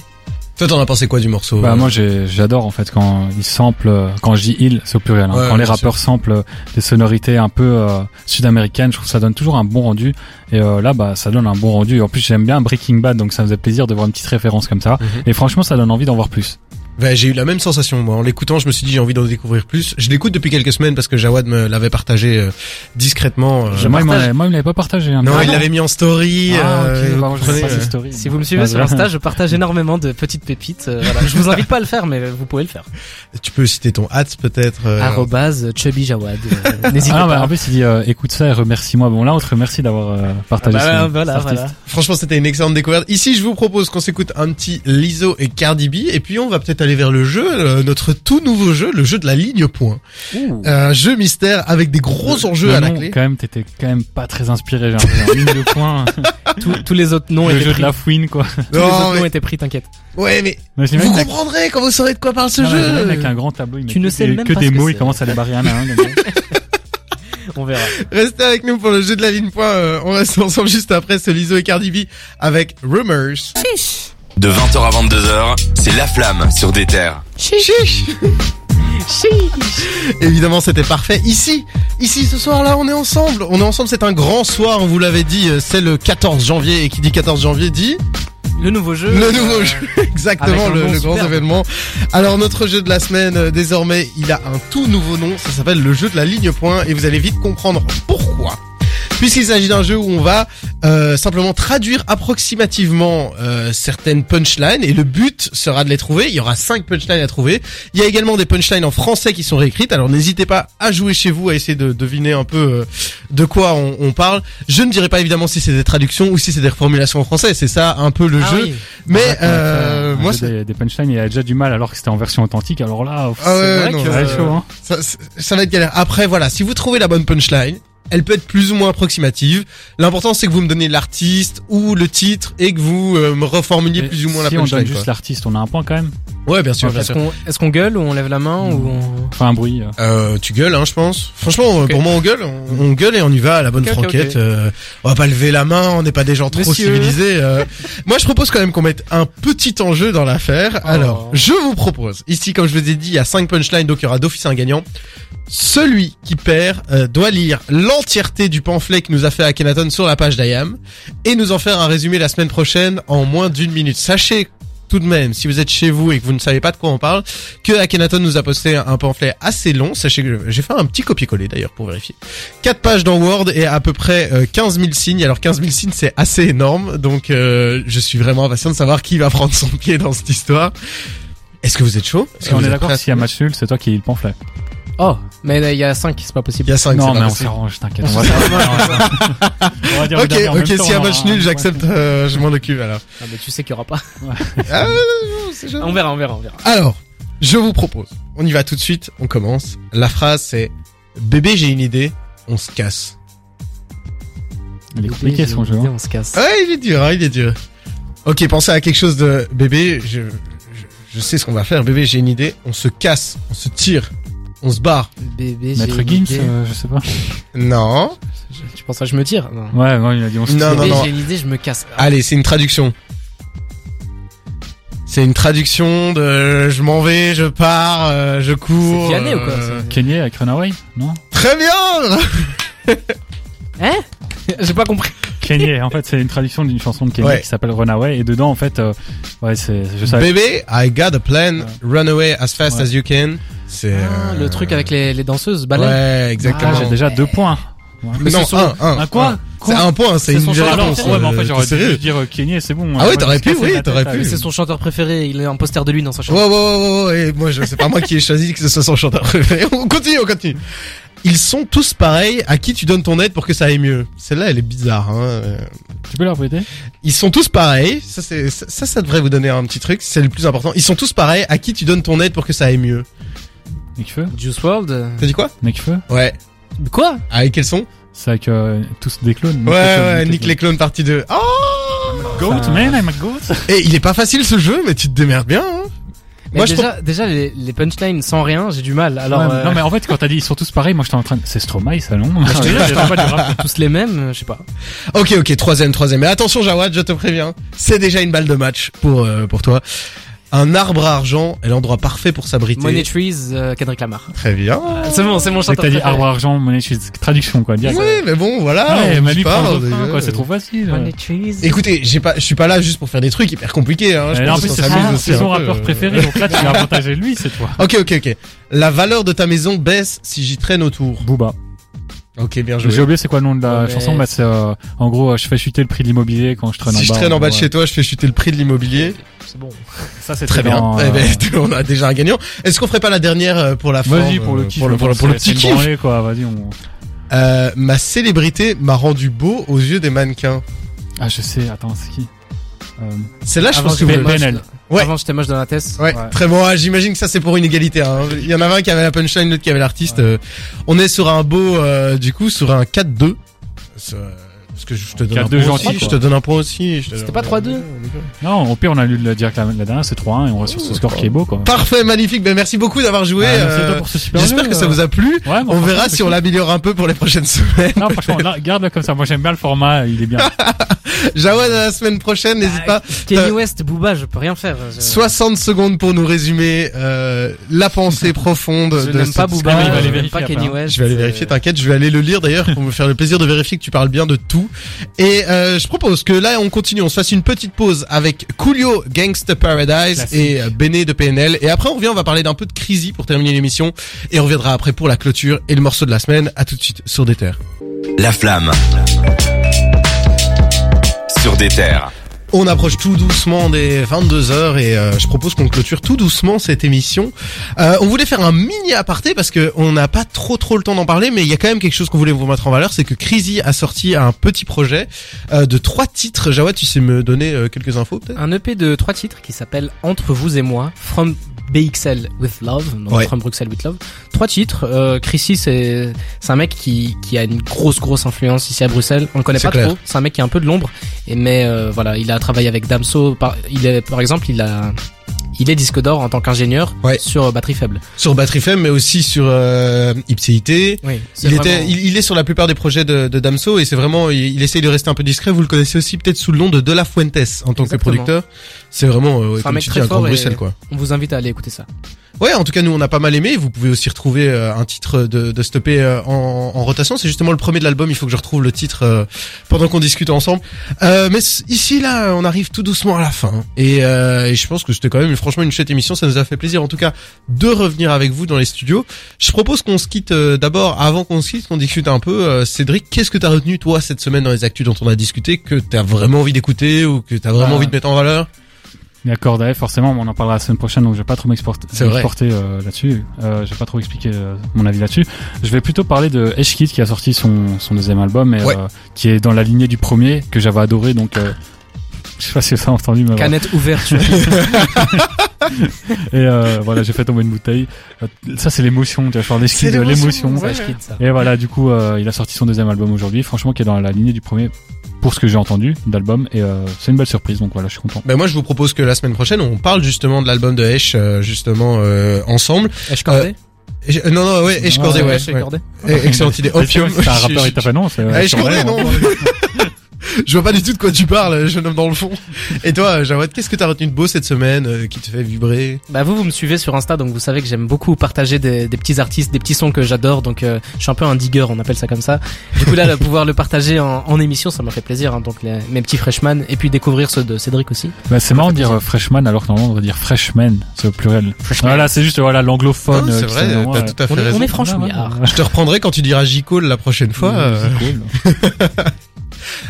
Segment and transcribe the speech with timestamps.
[0.61, 3.31] Toi, t'en as pensé quoi du morceau Bah euh moi j'ai- j'adore en fait quand
[3.35, 5.35] ils samplent, euh, quand je dis ils c'est au pluriel, hein.
[5.35, 6.45] Ouais, quand les rappeurs samplent
[6.75, 10.15] des sonorités un peu euh, sud-américaines, je trouve que ça donne toujours un bon rendu
[10.53, 12.03] et euh, là bah ça donne un bon rendu.
[12.03, 14.27] En plus j'aime bien Breaking Bad donc ça me faisait plaisir de voir une petite
[14.27, 15.23] référence comme ça Mhm.
[15.25, 16.59] et franchement ça donne envie d'en voir plus.
[17.01, 18.03] Ouais, j'ai eu la même sensation.
[18.03, 19.95] Moi, en l'écoutant, je me suis dit j'ai envie d'en découvrir plus.
[19.99, 22.51] Je l'écoute depuis quelques semaines parce que Jawad me l'avait partagé euh,
[22.97, 23.67] discrètement.
[23.67, 24.33] euh, moi, il m'en partage.
[24.35, 25.13] moi il me l'avait pas partagé.
[25.13, 26.53] Hein, Non, mais- il l'avait mis en story.
[26.63, 28.13] Ah, euh, vous euh, stories.
[28.13, 30.87] Si vous me suivez Ah, sur Insta, je partage énormément de petites pépites.
[30.89, 31.27] euh, voilà.
[31.27, 32.85] Je vous invite pas à le faire, mais vous pouvez le faire.
[33.43, 34.81] Tu peux citer ton hâte peut-être.
[34.87, 36.39] euh, Arrobase Chubby Jawad.
[36.85, 37.43] euh, N'hésitez Ah, bah, pas.
[37.43, 39.09] en plus il dit euh, écoute ça et remercie-moi.
[39.09, 41.67] Bon là on te remercie d'avoir euh, partagé Ah bah, ce- voilà, voilà.
[41.87, 43.05] Franchement, c'était une excellente découverte.
[43.09, 46.49] Ici, je vous propose qu'on s'écoute un petit Lizzo et Cardi B, et puis on
[46.49, 49.35] va peut-être aller vers le jeu, euh, notre tout nouveau jeu, le jeu de la
[49.37, 50.01] ligne point.
[50.35, 50.63] Ouh.
[50.65, 53.11] Un jeu mystère avec des gros enjeux Le à la nom, clé.
[53.11, 54.87] quand même t'étais quand même pas très inspiré.
[54.91, 55.35] J'ai l'impression.
[55.35, 56.05] Ligne de points,
[56.61, 57.83] Tous, tous les autres noms le étaient jeu de pris.
[57.83, 58.45] la fouine quoi.
[58.73, 59.85] Tous les autres noms mais- étaient pris, t'inquiète.
[60.17, 62.85] Ouais, mais Mais vous comprendrez quand vous saurez de quoi parle ce Non, mais jeu.
[62.85, 64.89] j'imagine avec un grand tableau, il Tu ne sais des, même que pas des mots,
[64.89, 65.87] il commence à les barrer un à un.
[67.57, 67.81] On verra.
[68.13, 69.67] Restez avec nous pour le jeu de la ligne point.
[69.67, 71.97] Euh, on reste ensemble juste après ce Lizzo et Cardi B
[72.39, 73.53] avec Rumors.
[74.41, 77.23] De 20h à 22h, c'est La Flamme sur des terres.
[77.37, 78.05] Chiche.
[80.23, 81.21] Évidemment, c'était parfait.
[81.27, 81.67] Ici,
[82.01, 83.45] ici, ce soir-là, on est ensemble.
[83.51, 86.43] On est ensemble, c'est un grand soir, on vous l'avait dit, euh, c'est le 14
[86.43, 86.85] janvier.
[86.85, 87.99] Et qui dit 14 janvier dit
[88.63, 89.11] Le nouveau jeu.
[89.11, 89.77] le euh, nouveau jeu.
[89.99, 91.63] Exactement, avec un le, grand événement.
[92.15, 95.37] Alors, notre jeu de la semaine, euh, désormais, il a un tout nouveau nom.
[95.37, 96.83] Ça s'appelle le jeu de la ligne point.
[96.85, 97.83] Et vous allez vite comprendre.
[99.21, 100.49] Puisqu'il s'agit d'un jeu où on va
[100.85, 106.27] euh, simplement traduire approximativement euh, certaines punchlines et le but sera de les trouver.
[106.29, 107.61] Il y aura cinq punchlines à trouver.
[107.95, 109.93] Il y a également des punchlines en français qui sont réécrites.
[109.93, 112.85] Alors n'hésitez pas à jouer chez vous, à essayer de deviner un peu euh,
[113.31, 114.43] de quoi on, on parle.
[114.69, 117.25] Je ne dirai pas évidemment si c'est des traductions ou si c'est des reformulations en
[117.25, 117.53] français.
[117.53, 118.63] C'est ça un peu le Ah jeu.
[118.65, 118.75] oui.
[119.07, 122.17] Mais euh, moi, des, des punchlines, il a déjà du mal alors que c'était en
[122.17, 122.81] version authentique.
[122.81, 124.49] Alors là, pff, Ah ouais, c'est vrai non, que ça- c'est chaud.
[124.51, 124.65] Hein.
[124.83, 124.97] ça,
[125.37, 125.91] ça va être galère.
[125.95, 127.77] Après, voilà, si vous trouvez la bonne punchline,
[128.11, 129.65] elle peut être plus ou moins approximative.
[129.99, 133.45] L'important, c'est que vous me donnez l'artiste ou le titre et que vous euh, me
[133.45, 134.85] reformuliez plus ou moins si la on punchline.
[134.85, 136.11] donne juste l'artiste, on a un point quand même.
[136.51, 138.89] Ouais, bien sûr, bien Est-ce qu'on est-ce qu'on gueule ou on lève la main ou
[138.91, 139.27] on...
[139.33, 139.83] Enfin un bruit.
[139.83, 139.87] euh.
[140.01, 141.33] Euh, tu gueules, hein, je pense.
[141.37, 143.87] Franchement, pour moi, on gueule, on, on gueule et on y va à la bonne
[143.87, 144.37] franquette.
[144.37, 144.71] Euh,
[145.05, 146.87] on va pas lever la main, on n'est pas des gens trop Monsieur.
[146.87, 147.37] civilisés.
[147.37, 147.65] euh.
[148.07, 150.81] Moi, je propose quand même qu'on mette un petit enjeu dans l'affaire.
[150.85, 151.31] Alors, Oh.
[151.33, 153.99] je vous propose, ici, comme je vous ai dit, il y a cinq punchlines, donc
[154.01, 154.83] il y aura d'office un gagnant.
[155.49, 160.07] Celui qui perd euh, doit lire l'entièreté du pamphlet que nous a fait Akhenaton sur
[160.07, 160.77] la page d'IAM
[161.25, 163.97] et nous en faire un résumé la semaine prochaine en moins d'une minute.
[163.97, 164.49] Sachez
[164.91, 166.77] tout de même, si vous êtes chez vous et que vous ne savez pas de
[166.77, 167.23] quoi on parle,
[167.63, 169.95] que Akhenaton nous a posté un pamphlet assez long.
[169.95, 172.15] Sachez que j'ai fait un petit copier-coller d'ailleurs pour vérifier.
[172.63, 175.25] 4 pages dans Word et à peu près euh, 15 000 signes.
[175.25, 179.01] Alors 15 000 signes c'est assez énorme, donc euh, je suis vraiment impatient de savoir
[179.03, 180.73] qui va prendre son pied dans cette histoire.
[181.63, 182.27] Est-ce que vous êtes chaud?
[182.41, 183.79] Est-ce que on vous est d'accord à s'il y a ce- match nul, c'est toi
[183.79, 184.35] qui lis le pamphlet.
[185.03, 186.69] Oh, mais il y a 5, c'est pas Il possible.
[186.69, 188.05] y a 5 non, mais on s'arrange, t'inquiète.
[188.07, 188.21] On va
[189.97, 192.79] on va dire Ok, ok, s'il y a match nul, j'accepte, euh, je m'en occupe
[192.81, 193.01] alors.
[193.23, 194.01] Ah, mais tu sais qu'il y aura pas.
[194.71, 194.87] Ah.
[195.83, 196.57] On verra, on verra, on verra.
[196.65, 196.97] Alors,
[197.41, 199.79] je vous propose, on y va tout de suite, on commence.
[199.93, 200.71] La phrase c'est
[201.21, 202.13] Bébé, j'ai une idée,
[202.47, 203.17] on se casse.
[204.97, 205.77] Il est compliqué son jeu.
[205.77, 205.93] hein.
[205.95, 206.35] On se casse.
[206.37, 207.55] Ouais, il est dur, hein, il est dur.
[208.27, 210.27] Ok, pensez à quelque chose de bébé, je, je,
[211.15, 211.85] je sais ce qu'on va faire.
[211.85, 214.11] Bébé, j'ai une idée, on se casse, on se tire,
[214.63, 215.11] on se barre.
[215.39, 216.99] Bébé, Maître Gims, euh, je sais pas.
[217.55, 218.11] Non.
[218.53, 219.69] Je- Tu penses que je me tire Non.
[219.81, 220.69] Ouais, ouais, il a dit on se Non, tire.
[220.75, 221.05] non, Bébé, non.
[221.05, 221.87] j'ai une idée, je me casse.
[221.97, 222.93] Allez, c'est une traduction.
[225.07, 229.11] C'est une traduction de je m'en vais, je pars, euh, je cours.
[229.11, 231.13] C'est ou quoi euh, Kenny avec Runaway, non?
[231.31, 232.97] Très bien
[233.81, 233.97] Hein?
[234.61, 235.11] J'ai pas compris.
[235.41, 237.41] Kenny, en fait, c'est une traduction d'une chanson de Kenny Ouais.
[237.41, 238.93] qui s'appelle Runaway et dedans, en fait, euh,
[239.43, 240.33] ouais, c'est, je savais.
[240.33, 242.83] Bébé, I got a plan, run away as fast Ouais.
[242.85, 243.37] as you can.
[243.73, 245.89] C'est Ah, euh, Le truc avec les, les danseuses, baleines.
[245.89, 246.73] Ouais, exactement.
[246.75, 247.57] Ah, j'ai déjà deux points.
[248.03, 248.31] Ouais.
[248.31, 249.39] non, ce sont- un, un, Un quoi.
[249.67, 251.05] C'est un point, c'est une réponse.
[251.05, 252.95] ouais, mais en fait, euh, j'aurais dû dire euh, Kenny c'est bon.
[252.99, 254.25] Ah ouais, t'aurais pu, oui, t'aurais pu.
[254.25, 256.39] C'est son chanteur préféré, il a un poster de lui dans sa Ouais, chambre.
[256.41, 258.97] ouais, ouais, ouais, ouais, moi, c'est pas moi qui ai choisi que ce soit son
[258.97, 259.67] chanteur préféré.
[259.73, 260.57] On continue, on continue.
[261.25, 264.07] Ils sont tous pareils, à qui tu donnes ton aide pour que ça aille mieux?
[264.17, 265.43] Celle-là, elle est bizarre, hein.
[266.11, 266.63] Tu peux la répéter?
[267.05, 268.01] Ils sont tous pareils.
[268.01, 270.01] Ça, c'est, ça, ça, ça devrait vous donner un petit truc.
[270.01, 270.73] C'est le plus important.
[270.75, 271.45] Ils sont tous pareils.
[271.51, 273.05] À qui tu donnes ton aide pour que ça aille mieux?
[274.01, 275.51] Nekfeu Juice euh, T'as dit quoi?
[275.63, 276.33] Nekfeu Ouais.
[276.91, 277.19] Quoi?
[277.31, 277.85] Avec quels sons?
[278.15, 279.69] C'est avec euh, tous des clones.
[279.69, 281.25] Ouais, ouais, Nick les clones partie 2.
[281.29, 281.35] Oh!
[282.41, 283.55] Goat, man, I'm a goat.
[283.69, 285.89] Et il est pas facile ce jeu, mais tu te démerdes bien, hein.
[286.53, 289.19] Mais Moi, je déjà, déjà les, les punchlines sans rien, j'ai du mal.
[289.19, 291.05] Alors, Ouais, euh, Non, mais en fait, quand t'as dit ils sont tous pareils, moi
[291.05, 291.43] j'étais en train de.
[291.45, 292.33] C'est Stromae, ça, non?
[292.45, 293.57] Je te jure, je pas du rap.
[293.63, 294.59] tous les mêmes, euh, je sais pas.
[295.15, 296.23] Ok, ok, troisième, troisième.
[296.23, 297.55] Mais attention, Jawad, je te préviens.
[297.77, 299.81] C'est déjà une balle de match pour, euh, pour toi.
[300.53, 302.83] Un arbre à argent est l'endroit parfait pour s'abriter.
[302.83, 304.31] Money Trees, euh, Kendrick Lamar.
[304.35, 304.81] Très bien.
[305.13, 307.77] C'est bon, c'est mon chanteur t'as dit arbre argent, monnaie, je suis traduction, quoi.
[307.77, 307.97] Direct.
[307.99, 308.97] Oui, mais bon, voilà.
[308.97, 309.21] Ouais,
[310.11, 310.89] quoi, c'est trop facile.
[310.89, 311.59] Money Trees.
[311.63, 314.35] Écoutez, j'ai pas, je suis pas là juste pour faire des trucs hyper compliqués, hein.
[314.35, 314.71] Je là, en pense plus,
[315.19, 315.81] c'est son, rappeur euh.
[315.81, 317.69] préféré, donc là, tu l'as avantagé lui, c'est toi.
[317.79, 318.37] Ok, ok, ok.
[318.73, 321.23] La valeur de ta maison baisse si j'y traîne autour.
[321.23, 321.55] Booba.
[322.39, 323.01] Ok, bien J'ai joué.
[323.01, 323.91] oublié c'est quoi le nom de la Ouais.
[323.91, 326.73] chanson, mais c'est, euh, en gros, euh, je fais chuter le prix de l'immobilier quand
[326.73, 327.01] je traîne en bas.
[327.01, 327.59] Si je traîne en bas de ouais.
[327.61, 329.15] chez toi, je fais chuter le prix de l'immobilier.
[329.47, 329.69] C'est bon.
[330.23, 330.77] Ça, c'est Très bien.
[330.79, 331.27] dans, Eh euh, ben,
[331.61, 332.39] on a déjà un gagnant.
[332.65, 334.79] Est-ce qu'on ferait pas la dernière euh, pour la fin Vas-y, pour le euh, kiff.
[334.79, 335.97] pour le, pour le, pour le petit kiff.
[336.01, 336.71] quoi, vas-y, on...
[337.33, 340.63] Euh, ma célébrité m'a rendu beau aux yeux des mannequins.
[341.21, 342.27] Ah, je sais, attends, c'est qui?
[343.03, 343.11] Euh,
[343.45, 344.11] Celle-là, je Avant, pense que vous...
[344.13, 344.61] Ben- PNL.
[344.91, 345.03] Ouais.
[345.03, 345.97] Avant, j'étais moche dans la thèse.
[346.01, 346.31] Ouais, Ouais.
[346.31, 346.65] très bon.
[346.65, 348.03] Ah, J'imagine que ça c'est pour une égalité.
[348.03, 348.23] Hein.
[348.33, 350.19] Il y en avait un qui avait la punchline, l'autre qui avait l'artiste.
[350.19, 350.25] Ouais.
[350.25, 350.39] Euh,
[350.89, 353.37] on est sur un beau, euh, du coup, sur un 4-2.
[354.91, 355.99] Euh, que je te donne un 4-2 point aussi.
[356.01, 357.03] Je te donne un point aussi.
[357.03, 357.77] C'était pas 3-2?
[358.43, 360.61] Non, au pire, on a lu le direct la, la dernière, c'est 3-1 et on
[360.61, 361.63] reste sur ce score qui est beau, quoi.
[361.65, 362.43] Parfait, magnifique.
[362.43, 363.47] Ben merci beaucoup d'avoir joué.
[363.47, 364.89] Ah, merci à toi euh, pour ce super J'espère que ça euh.
[364.89, 365.41] vous a plu.
[365.47, 367.93] Ouais, bon, On verra si on l'améliore un peu pour les prochaines semaines.
[367.97, 369.15] Non, franchement, là, garde-le comme ça.
[369.15, 370.39] Moi, j'aime bien le format, il est bien.
[371.35, 373.03] Jawad à la semaine prochaine, n'hésite pas.
[373.27, 374.77] Kenny Euh, West, Booba, je peux rien faire.
[374.95, 379.75] Je- 60 secondes pour nous résumer euh, la pensée profonde Je de n'aime pas Booba,
[379.75, 380.71] mais il va aller je n'aime vérifier pas Kenny hein.
[380.73, 380.95] West.
[380.95, 383.15] Je vais aller vérifier, t'inquiète, je vais aller le lire d'ailleurs pour me faire le
[383.15, 384.69] plaisir de vérifier que tu parles bien de tout.
[385.19, 388.47] Et euh, je propose que là on continue, on se fasse une petite pause avec
[388.57, 390.39] Coolio Gangsta Paradise Classique.
[390.39, 391.59] et euh, Béné de PNL.
[391.61, 393.93] Et après on revient, on va parler d'un peu de Crazy pour terminer l'émission.
[394.31, 396.51] Et on reviendra après pour la clôture et le morceau de la semaine.
[396.57, 397.59] À tout de suite sur des terres.
[398.19, 398.71] La flamme.
[401.43, 402.13] Sur des terres.
[402.53, 406.59] On approche tout doucement des 22 heures et euh, je propose qu'on clôture tout doucement
[406.59, 407.33] cette émission.
[407.79, 410.83] Euh, on voulait faire un mini aparté parce que on n'a pas trop trop le
[410.83, 412.67] temps d'en parler, mais il y a quand même quelque chose qu'on voulait vous mettre
[412.67, 415.07] en valeur, c'est que Crazy a sorti un petit projet
[415.53, 416.51] euh, de trois titres.
[416.51, 418.41] Jawad, tu sais me donner quelques infos peut-être?
[418.41, 421.37] Un EP de trois titres qui s'appelle Entre vous et moi, From
[421.73, 423.27] BXL with Love, donc Ouais.
[423.27, 423.97] From Bruxelles with Love.
[424.33, 424.85] Trois titres.
[424.85, 426.13] Euh, Chrissy, c'est
[426.49, 429.29] un mec qui qui a une grosse grosse influence ici à Bruxelles.
[429.35, 429.89] On le connaît pas clair.
[429.89, 429.99] trop.
[430.05, 430.91] C'est un mec qui est un peu de l'ombre.
[431.27, 433.35] Et mais euh, voilà, il a travaillé avec Damso.
[433.35, 434.93] Par, il est par exemple, il a
[435.59, 437.19] il est disque d'or en tant qu'ingénieur Ouais.
[437.19, 438.01] sur euh, batterie faible.
[438.17, 441.01] Sur Battery FM, mais aussi sur euh, Ipséité.
[441.05, 441.21] Oui.
[441.43, 443.97] Il était, il, il est sur la plupart des projets de, de Damso et c'est
[443.97, 445.51] vraiment, il, il essaye de rester un peu discret.
[445.51, 447.97] Vous le connaissez aussi peut-être sous le nom de De La Fuentes en tant que
[447.97, 448.45] producteur.
[448.91, 450.75] C'est vraiment, euh, comme tu dis, un grand Bruxelles quoi.
[450.91, 451.87] On vous invite à aller écouter ça.
[452.41, 453.57] Ouais, en tout cas, nous, on a pas mal aimé.
[453.59, 457.19] Vous pouvez aussi retrouver euh, un titre de, de Stoppé euh, en, en rotation.
[457.19, 458.09] C'est justement le premier de l'album.
[458.09, 459.25] Il faut que je retrouve le titre euh,
[459.69, 460.63] pendant qu'on discute ensemble.
[461.03, 463.65] Euh, mais ici, là, on arrive tout doucement à la fin.
[463.77, 466.15] Et, euh, et je pense que c'était quand même, franchement, une chouette émission.
[466.15, 467.13] Ça nous a fait plaisir, en tout cas,
[467.49, 469.05] de revenir avec vous dans les studios.
[469.39, 472.45] Je propose qu'on se quitte euh, d'abord, avant qu'on se quitte, qu'on discute un peu.
[472.45, 475.17] Euh, Cédric, qu'est-ce que t'as retenu, toi, cette semaine dans les actus dont on a
[475.17, 478.15] discuté, que t'as vraiment envie d'écouter ou que t'as vraiment Bah, envie de mettre en
[478.15, 478.47] valeur?
[479.29, 481.87] A Corday, forcément, on en parlera la semaine prochaine, donc je vais pas trop m'exporter
[482.01, 483.23] euh, là-dessus.
[483.43, 485.27] Euh, je vais pas trop expliquer euh, mon avis là-dessus.
[485.63, 488.77] Je vais plutôt parler de Eshkid qui a sorti son, son deuxième album et Ouais.
[489.15, 491.13] qui est dans la lignée du premier que j'avais adoré.
[491.13, 491.33] Donc,
[492.41, 493.43] je sais pas si ça a entendu, mais voilà.
[493.43, 494.13] Canette ouverte.
[496.33, 497.87] Et euh, voilà, j'ai fait tomber une bouteille.
[498.57, 499.31] Ça, c'est l'émotion.
[499.31, 500.73] Tu je parle d'Eshkid, C'est de l'émotion, ouais.
[501.21, 503.43] Et voilà, du coup, euh, il a sorti son deuxième album aujourd'hui.
[503.43, 504.71] Franchement, qui est dans la lignée du premier
[505.21, 506.49] pour ce que j'ai entendu d'album.
[506.53, 507.59] Et euh, c'est une belle surprise.
[507.59, 508.23] Donc voilà, je suis content.
[508.25, 510.83] Ben moi je vous propose que la semaine prochaine on parle justement de l'album de
[510.85, 512.89] Hesh euh, justement euh, ensemble.
[513.13, 513.55] Esh Cordé
[514.09, 515.37] Et je- euh, non non ouais Hesh Ah, Cordé ouais, ouais.
[515.37, 515.61] Esh ouais.
[515.61, 515.79] Cordé.
[516.25, 516.71] Excellente idée.
[516.73, 517.11] Opium.
[517.15, 518.09] C'est un rappeur, je- il t'a fait non.
[518.09, 518.85] c'est- Corday, connais, hein.
[518.87, 518.97] non.
[520.47, 522.31] Je vois pas du tout de quoi tu parles, jeune homme dans le fond.
[522.85, 525.43] Et toi, Jawad, qu'est-ce que t'as retenu de beau cette semaine euh, qui te fait
[525.43, 526.01] vibrer?
[526.11, 528.89] Bah vous, vous me suivez sur Insta, donc vous savez que j'aime beaucoup partager des,
[528.89, 531.37] des petits artistes, des petits sons que j'adore, donc euh, je suis un peu un
[531.37, 532.41] digger, on appelle ça comme ça.
[532.79, 535.41] Du coup là, de pouvoir le partager en, en émission, ça m'a fait plaisir, hein,
[535.41, 538.11] donc les- mes petits freshmen, et puis découvrir ceux de Cédric aussi.
[538.31, 541.09] Bah, c'est marrant de dire euh, freshman alors que normalement on devrait dire freshman, c'est
[541.09, 541.55] au pluriel.
[541.83, 543.25] Voilà, c'est juste voilà l'anglophone.
[543.29, 544.05] Ah, euh, C'est vrai, t'as ouais.
[544.05, 544.59] tout à fait On est, raison.
[544.59, 545.33] on est franchouillard.
[545.45, 547.55] Je te reprendrai quand tu diras J-Call la prochaine fois.
[547.99, 548.53] Cool.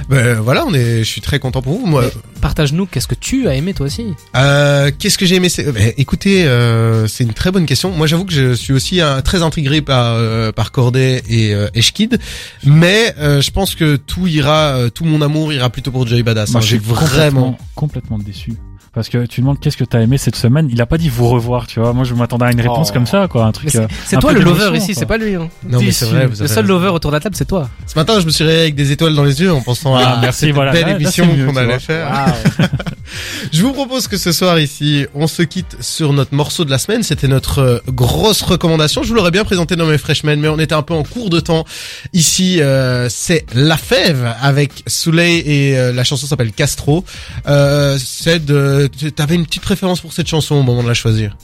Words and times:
Ben 0.09 0.35
voilà, 0.41 0.65
on 0.67 0.75
est, 0.75 0.99
je 1.01 1.05
suis 1.09 1.21
très 1.21 1.39
content 1.39 1.63
pour 1.63 1.79
vous. 1.79 1.87
Moi, 1.87 2.05
Partage-nous, 2.41 2.87
qu'est-ce 2.87 3.07
que 3.09 3.15
tu 3.15 3.49
as 3.49 3.55
aimé 3.55 3.75
toi 3.75 3.87
aussi 3.87 4.07
Euh, 4.37 4.91
Qu'est-ce 4.99 5.19
que 5.19 5.27
j'ai 5.27 5.35
aimé 5.37 5.49
c'est- 5.49 5.71
ben, 5.71 5.93
Écoutez, 5.99 6.45
euh, 6.47 7.07
c'est 7.07 7.25
une 7.25 7.35
très 7.35 7.51
bonne 7.51 7.67
question. 7.67 7.91
Moi, 7.91 8.07
j'avoue 8.07 8.25
que 8.25 8.33
je 8.33 8.55
suis 8.55 8.73
aussi 8.73 9.01
très 9.25 9.43
intégré 9.43 9.83
par 9.83 10.15
euh, 10.15 10.53
par 10.53 10.73
Corday 10.73 11.23
et 11.29 11.55
euh, 11.55 11.69
Eshkid, 11.75 12.19
mais 12.65 13.15
euh, 13.19 13.41
je 13.41 13.51
pense 13.51 13.75
que 13.75 13.97
tout 13.97 14.27
ira, 14.27 14.75
euh, 14.77 14.91
tout 14.91 15.05
mon 15.05 15.21
amour 15.23 15.53
ira 15.53 15.71
plutôt 15.71 15.91
pour 15.91 16.07
Joey 16.07 16.23
Badass. 16.23 16.51
Moi, 16.51 16.61
hein. 16.61 16.65
je 16.65 16.71
J'ai 16.71 16.77
suis 16.79 16.85
vraiment. 16.87 17.07
complètement, 17.07 17.59
complètement 17.75 18.19
déçu. 18.19 18.55
Parce 18.93 19.09
que 19.09 19.25
tu 19.27 19.41
demandes 19.41 19.61
qu'est-ce 19.61 19.77
que 19.77 19.85
t'as 19.85 20.01
aimé 20.01 20.19
cette 20.19 20.35
semaine, 20.35 20.69
il 20.69 20.83
a 20.83 20.87
pas 20.87 20.99
dit 20.99 21.09
vous 21.09 21.29
revoir, 21.29 21.69
tu 21.69 21.79
vois. 21.79 21.93
Moi, 21.93 22.03
je 22.03 22.13
m'attendais 22.15 22.47
à 22.47 22.51
une 22.53 22.61
réponse 22.61 22.89
Oh. 22.91 22.95
comme 22.95 23.07
ça, 23.07 23.29
quoi, 23.29 23.45
un 23.45 23.53
truc. 23.53 23.71
C'est 23.71 24.17
euh, 24.17 24.19
toi 24.19 24.33
le 24.33 24.41
lover 24.41 24.77
ici, 24.77 24.95
c'est 24.97 25.07
pas 25.07 25.17
lui. 25.17 25.37
Hein. 25.37 25.49
Non, 25.69 25.79
mais 25.81 25.93
c'est 25.93 26.07
vrai. 26.07 26.27
Vous 26.27 26.41
Le 26.41 26.49
seul 26.49 26.65
raison. 26.65 26.75
lover 26.75 26.89
autour 26.89 27.13
de 27.13 27.17
la 27.17 27.21
table, 27.21 27.37
c'est 27.37 27.45
toi. 27.47 27.69
Ce 27.87 27.95
matin, 27.97 28.19
je 28.19 28.27
me 28.27 28.31
suis 28.31 28.43
réveillé 28.43 28.63
avec 28.63 28.75
des 28.75 28.91
étoiles 28.91 29.15
dans 29.15 29.23
les 29.23 29.41
yeux 29.41 29.53
en 29.53 29.61
pensant 29.61 29.95
Ah, 29.95 30.15
à 30.19 30.21
merci, 30.21 30.47
cette 30.47 30.55
voilà. 30.55 30.73
belle 30.73 30.83
Là, 30.83 30.89
là, 30.89 30.97
émission 30.97 31.25
qu'on 31.25 31.53
tu 31.53 31.59
allait 31.59 31.79
faire. 31.79 32.09
Je 33.53 33.63
vous 33.63 33.73
propose 33.73 34.09
que 34.09 34.17
ce 34.17 34.33
soir 34.33 34.59
ici, 34.59 35.07
on 35.15 35.27
se 35.27 35.43
quitte 35.43 35.77
sur 35.81 36.13
notre 36.13 36.35
morceau 36.35 36.65
de 36.65 36.71
la 36.71 36.79
semaine. 36.79 37.03
C'était 37.03 37.29
notre 37.29 37.59
euh, 37.59 37.79
grosse 37.89 38.43
recommandation. 38.43 39.03
Je 39.03 39.09
vous 39.09 39.15
l'aurais 39.15 39.31
bien 39.31 39.45
présenté 39.45 39.77
dans 39.77 39.87
mes 39.87 39.99
freshmen, 39.99 40.41
mais 40.41 40.49
on 40.49 40.59
était 40.59 40.75
un 40.75 40.83
peu 40.83 40.95
en 40.95 41.03
cours 41.03 41.31
de 41.31 41.41
temps. 41.41 41.65
Ici, 42.13 42.61
euh, 42.61 43.09
c'est 43.09 43.45
La 43.55 43.77
Fève 43.77 44.35
avec 44.41 44.83
Soleil 44.87 45.43
et 45.47 45.79
euh, 45.79 45.93
la 45.93 46.05
chanson 46.05 46.27
s'appelle 46.27 46.53
Castro. 46.53 47.05
Euh, 47.47 47.99
c'est 47.99 48.45
de... 48.45 48.91
T'avais 49.15 49.35
une 49.35 49.47
petite 49.47 49.63
préférence 49.63 50.01
pour 50.01 50.13
cette 50.13 50.29
chanson 50.29 50.57
au 50.57 50.63
moment 50.63 50.83
de 50.83 50.89
la 50.89 50.95
choisir 50.95 51.37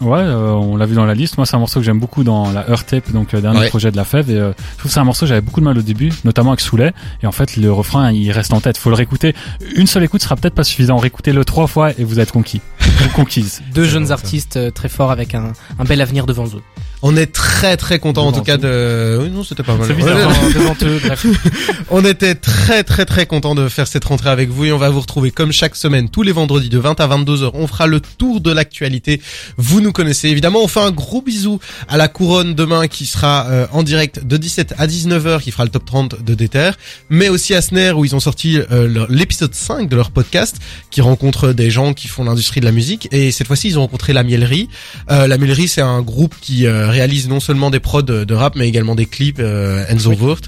Ouais, 0.00 0.18
euh, 0.18 0.52
on 0.52 0.76
l'a 0.76 0.86
vu 0.86 0.94
dans 0.94 1.04
la 1.04 1.14
liste. 1.14 1.36
Moi, 1.36 1.44
c'est 1.44 1.56
un 1.56 1.58
morceau 1.58 1.78
que 1.80 1.84
j'aime 1.84 2.00
beaucoup 2.00 2.24
dans 2.24 2.50
la 2.52 2.66
Earth 2.70 2.86
Tape, 2.86 3.10
donc 3.12 3.34
euh, 3.34 3.40
dernier 3.42 3.60
Ouais. 3.60 3.68
projet 3.68 3.90
de 3.90 3.96
la 3.96 4.04
Fève. 4.04 4.30
Et 4.30 4.34
euh, 4.34 4.52
je 4.72 4.78
trouve 4.78 4.84
que 4.90 4.94
c'est 4.94 5.00
un 5.00 5.04
morceau 5.04 5.26
j'avais 5.26 5.42
beaucoup 5.42 5.60
de 5.60 5.66
mal 5.66 5.76
au 5.76 5.82
début, 5.82 6.10
notamment 6.24 6.50
avec 6.52 6.60
Soulet. 6.60 6.92
Et 7.22 7.26
en 7.26 7.32
fait, 7.32 7.56
le 7.58 7.70
refrain, 7.70 8.10
il 8.10 8.30
reste 8.32 8.52
en 8.54 8.60
tête. 8.60 8.78
Faut 8.78 8.88
le 8.88 8.96
réécouter. 8.96 9.34
Une 9.76 9.86
seule 9.86 10.02
écoute 10.04 10.22
sera 10.22 10.36
peut-être 10.36 10.54
pas 10.54 10.64
suffisant. 10.64 10.96
Réécoutez-le 10.96 11.44
trois 11.44 11.66
fois 11.66 11.90
et 11.98 12.04
vous 12.04 12.18
êtes 12.18 12.32
conquis, 12.32 12.62
ou 13.04 13.08
conquise. 13.14 13.60
Deux 13.74 13.84
jeunes 13.84 14.10
artistes 14.10 14.56
euh, 14.56 14.70
très 14.70 14.88
forts 14.88 15.10
avec 15.10 15.34
un, 15.34 15.52
un 15.78 15.84
bel 15.84 16.00
avenir 16.00 16.24
devant 16.24 16.46
eux. 16.46 16.62
On 17.02 17.16
est 17.16 17.32
très 17.32 17.76
très 17.76 17.98
content 17.98 18.26
en 18.26 18.32
tout 18.32 18.42
cas 18.42 18.58
de... 18.58 19.18
Oui, 19.22 19.30
non, 19.30 19.42
c'était 19.42 19.62
pas 19.62 19.74
mal. 19.74 19.90
Hein. 19.90 20.74
On 21.90 22.04
était 22.04 22.34
très 22.34 22.84
très 22.84 23.06
très 23.06 23.26
content 23.26 23.54
de 23.54 23.68
faire 23.68 23.86
cette 23.86 24.04
rentrée 24.04 24.30
avec 24.30 24.50
vous 24.50 24.66
et 24.66 24.72
on 24.72 24.78
va 24.78 24.90
vous 24.90 25.00
retrouver 25.00 25.30
comme 25.30 25.52
chaque 25.52 25.76
semaine 25.76 26.08
tous 26.08 26.22
les 26.22 26.32
vendredis 26.32 26.68
de 26.68 26.78
20 26.78 27.00
à 27.00 27.06
22 27.06 27.42
heures. 27.42 27.54
On 27.54 27.66
fera 27.66 27.86
le 27.86 28.00
tour 28.00 28.40
de 28.40 28.52
l'actualité. 28.52 29.20
Vous 29.56 29.80
nous 29.80 29.92
connaissez 29.92 30.28
évidemment. 30.28 30.62
On 30.62 30.68
fait 30.68 30.80
un 30.80 30.90
gros 30.90 31.22
bisou 31.22 31.58
à 31.88 31.96
la 31.96 32.08
couronne 32.08 32.54
demain 32.54 32.86
qui 32.86 33.06
sera 33.06 33.46
euh, 33.48 33.66
en 33.72 33.82
direct 33.82 34.26
de 34.26 34.36
17 34.36 34.74
à 34.78 34.86
19 34.86 35.26
heures 35.26 35.42
qui 35.42 35.50
fera 35.50 35.64
le 35.64 35.70
top 35.70 35.84
30 35.84 36.22
de 36.22 36.34
Déter, 36.34 36.72
mais 37.08 37.28
aussi 37.28 37.54
à 37.54 37.62
Sner 37.62 37.92
où 37.92 38.04
ils 38.04 38.14
ont 38.14 38.20
sorti 38.20 38.58
euh, 38.70 39.06
l'épisode 39.08 39.54
5 39.54 39.88
de 39.88 39.96
leur 39.96 40.10
podcast 40.10 40.56
qui 40.90 41.00
rencontre 41.00 41.52
des 41.52 41.70
gens 41.70 41.94
qui 41.94 42.08
font 42.08 42.24
l'industrie 42.24 42.60
de 42.60 42.66
la 42.66 42.72
musique 42.72 43.08
et 43.10 43.32
cette 43.32 43.46
fois-ci 43.46 43.68
ils 43.68 43.78
ont 43.78 43.82
rencontré 43.82 44.12
la 44.12 44.22
Mielerie. 44.22 44.68
Euh, 45.10 45.26
la 45.26 45.38
Mielerie 45.38 45.68
c'est 45.68 45.80
un 45.80 46.02
groupe 46.02 46.34
qui 46.40 46.66
euh, 46.66 46.89
réalise 46.90 47.28
non 47.28 47.40
seulement 47.40 47.70
des 47.70 47.80
prods 47.80 48.02
de, 48.02 48.24
de 48.24 48.34
rap 48.34 48.56
mais 48.56 48.68
également 48.68 48.94
des 48.94 49.06
clips 49.06 49.38
euh, 49.38 49.84
Enzo 49.88 50.12
Wurt. 50.12 50.44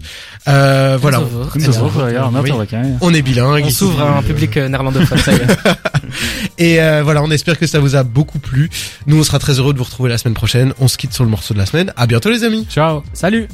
Euh, 0.49 0.99
voilà. 1.01 1.23
Enzo 1.57 1.89
Wurt. 1.89 2.13
Oui. 2.43 2.53
On 3.01 3.15
est 3.15 3.23
bilingue. 3.23 3.65
On 3.67 3.71
s'ouvre 3.71 4.03
à 4.03 4.19
un 4.19 4.23
public 4.23 4.57
euh, 4.57 4.69
néerlandophone. 4.69 5.19
Et 6.59 6.81
euh, 6.81 7.03
voilà, 7.03 7.23
on 7.23 7.31
espère 7.31 7.59
que 7.59 7.67
ça 7.67 7.79
vous 7.79 7.97
a 7.97 8.03
beaucoup 8.03 8.39
plu. 8.39 8.71
Nous, 9.07 9.19
on 9.19 9.25
sera 9.25 9.39
très 9.39 9.59
heureux 9.59 9.73
de 9.73 9.79
vous 9.79 9.85
retrouver 9.85 10.11
la 10.11 10.19
semaine 10.19 10.35
prochaine. 10.35 10.75
On 10.81 10.89
se 10.89 10.99
quitte 10.99 11.13
sur 11.13 11.25
le 11.25 11.31
morceau 11.31 11.55
de 11.55 11.59
la 11.59 11.67
semaine. 11.67 11.93
À 11.97 12.07
bientôt 12.07 12.31
les 12.31 12.45
amis. 12.45 12.67
Ciao. 12.69 13.03
Salut 13.13 13.49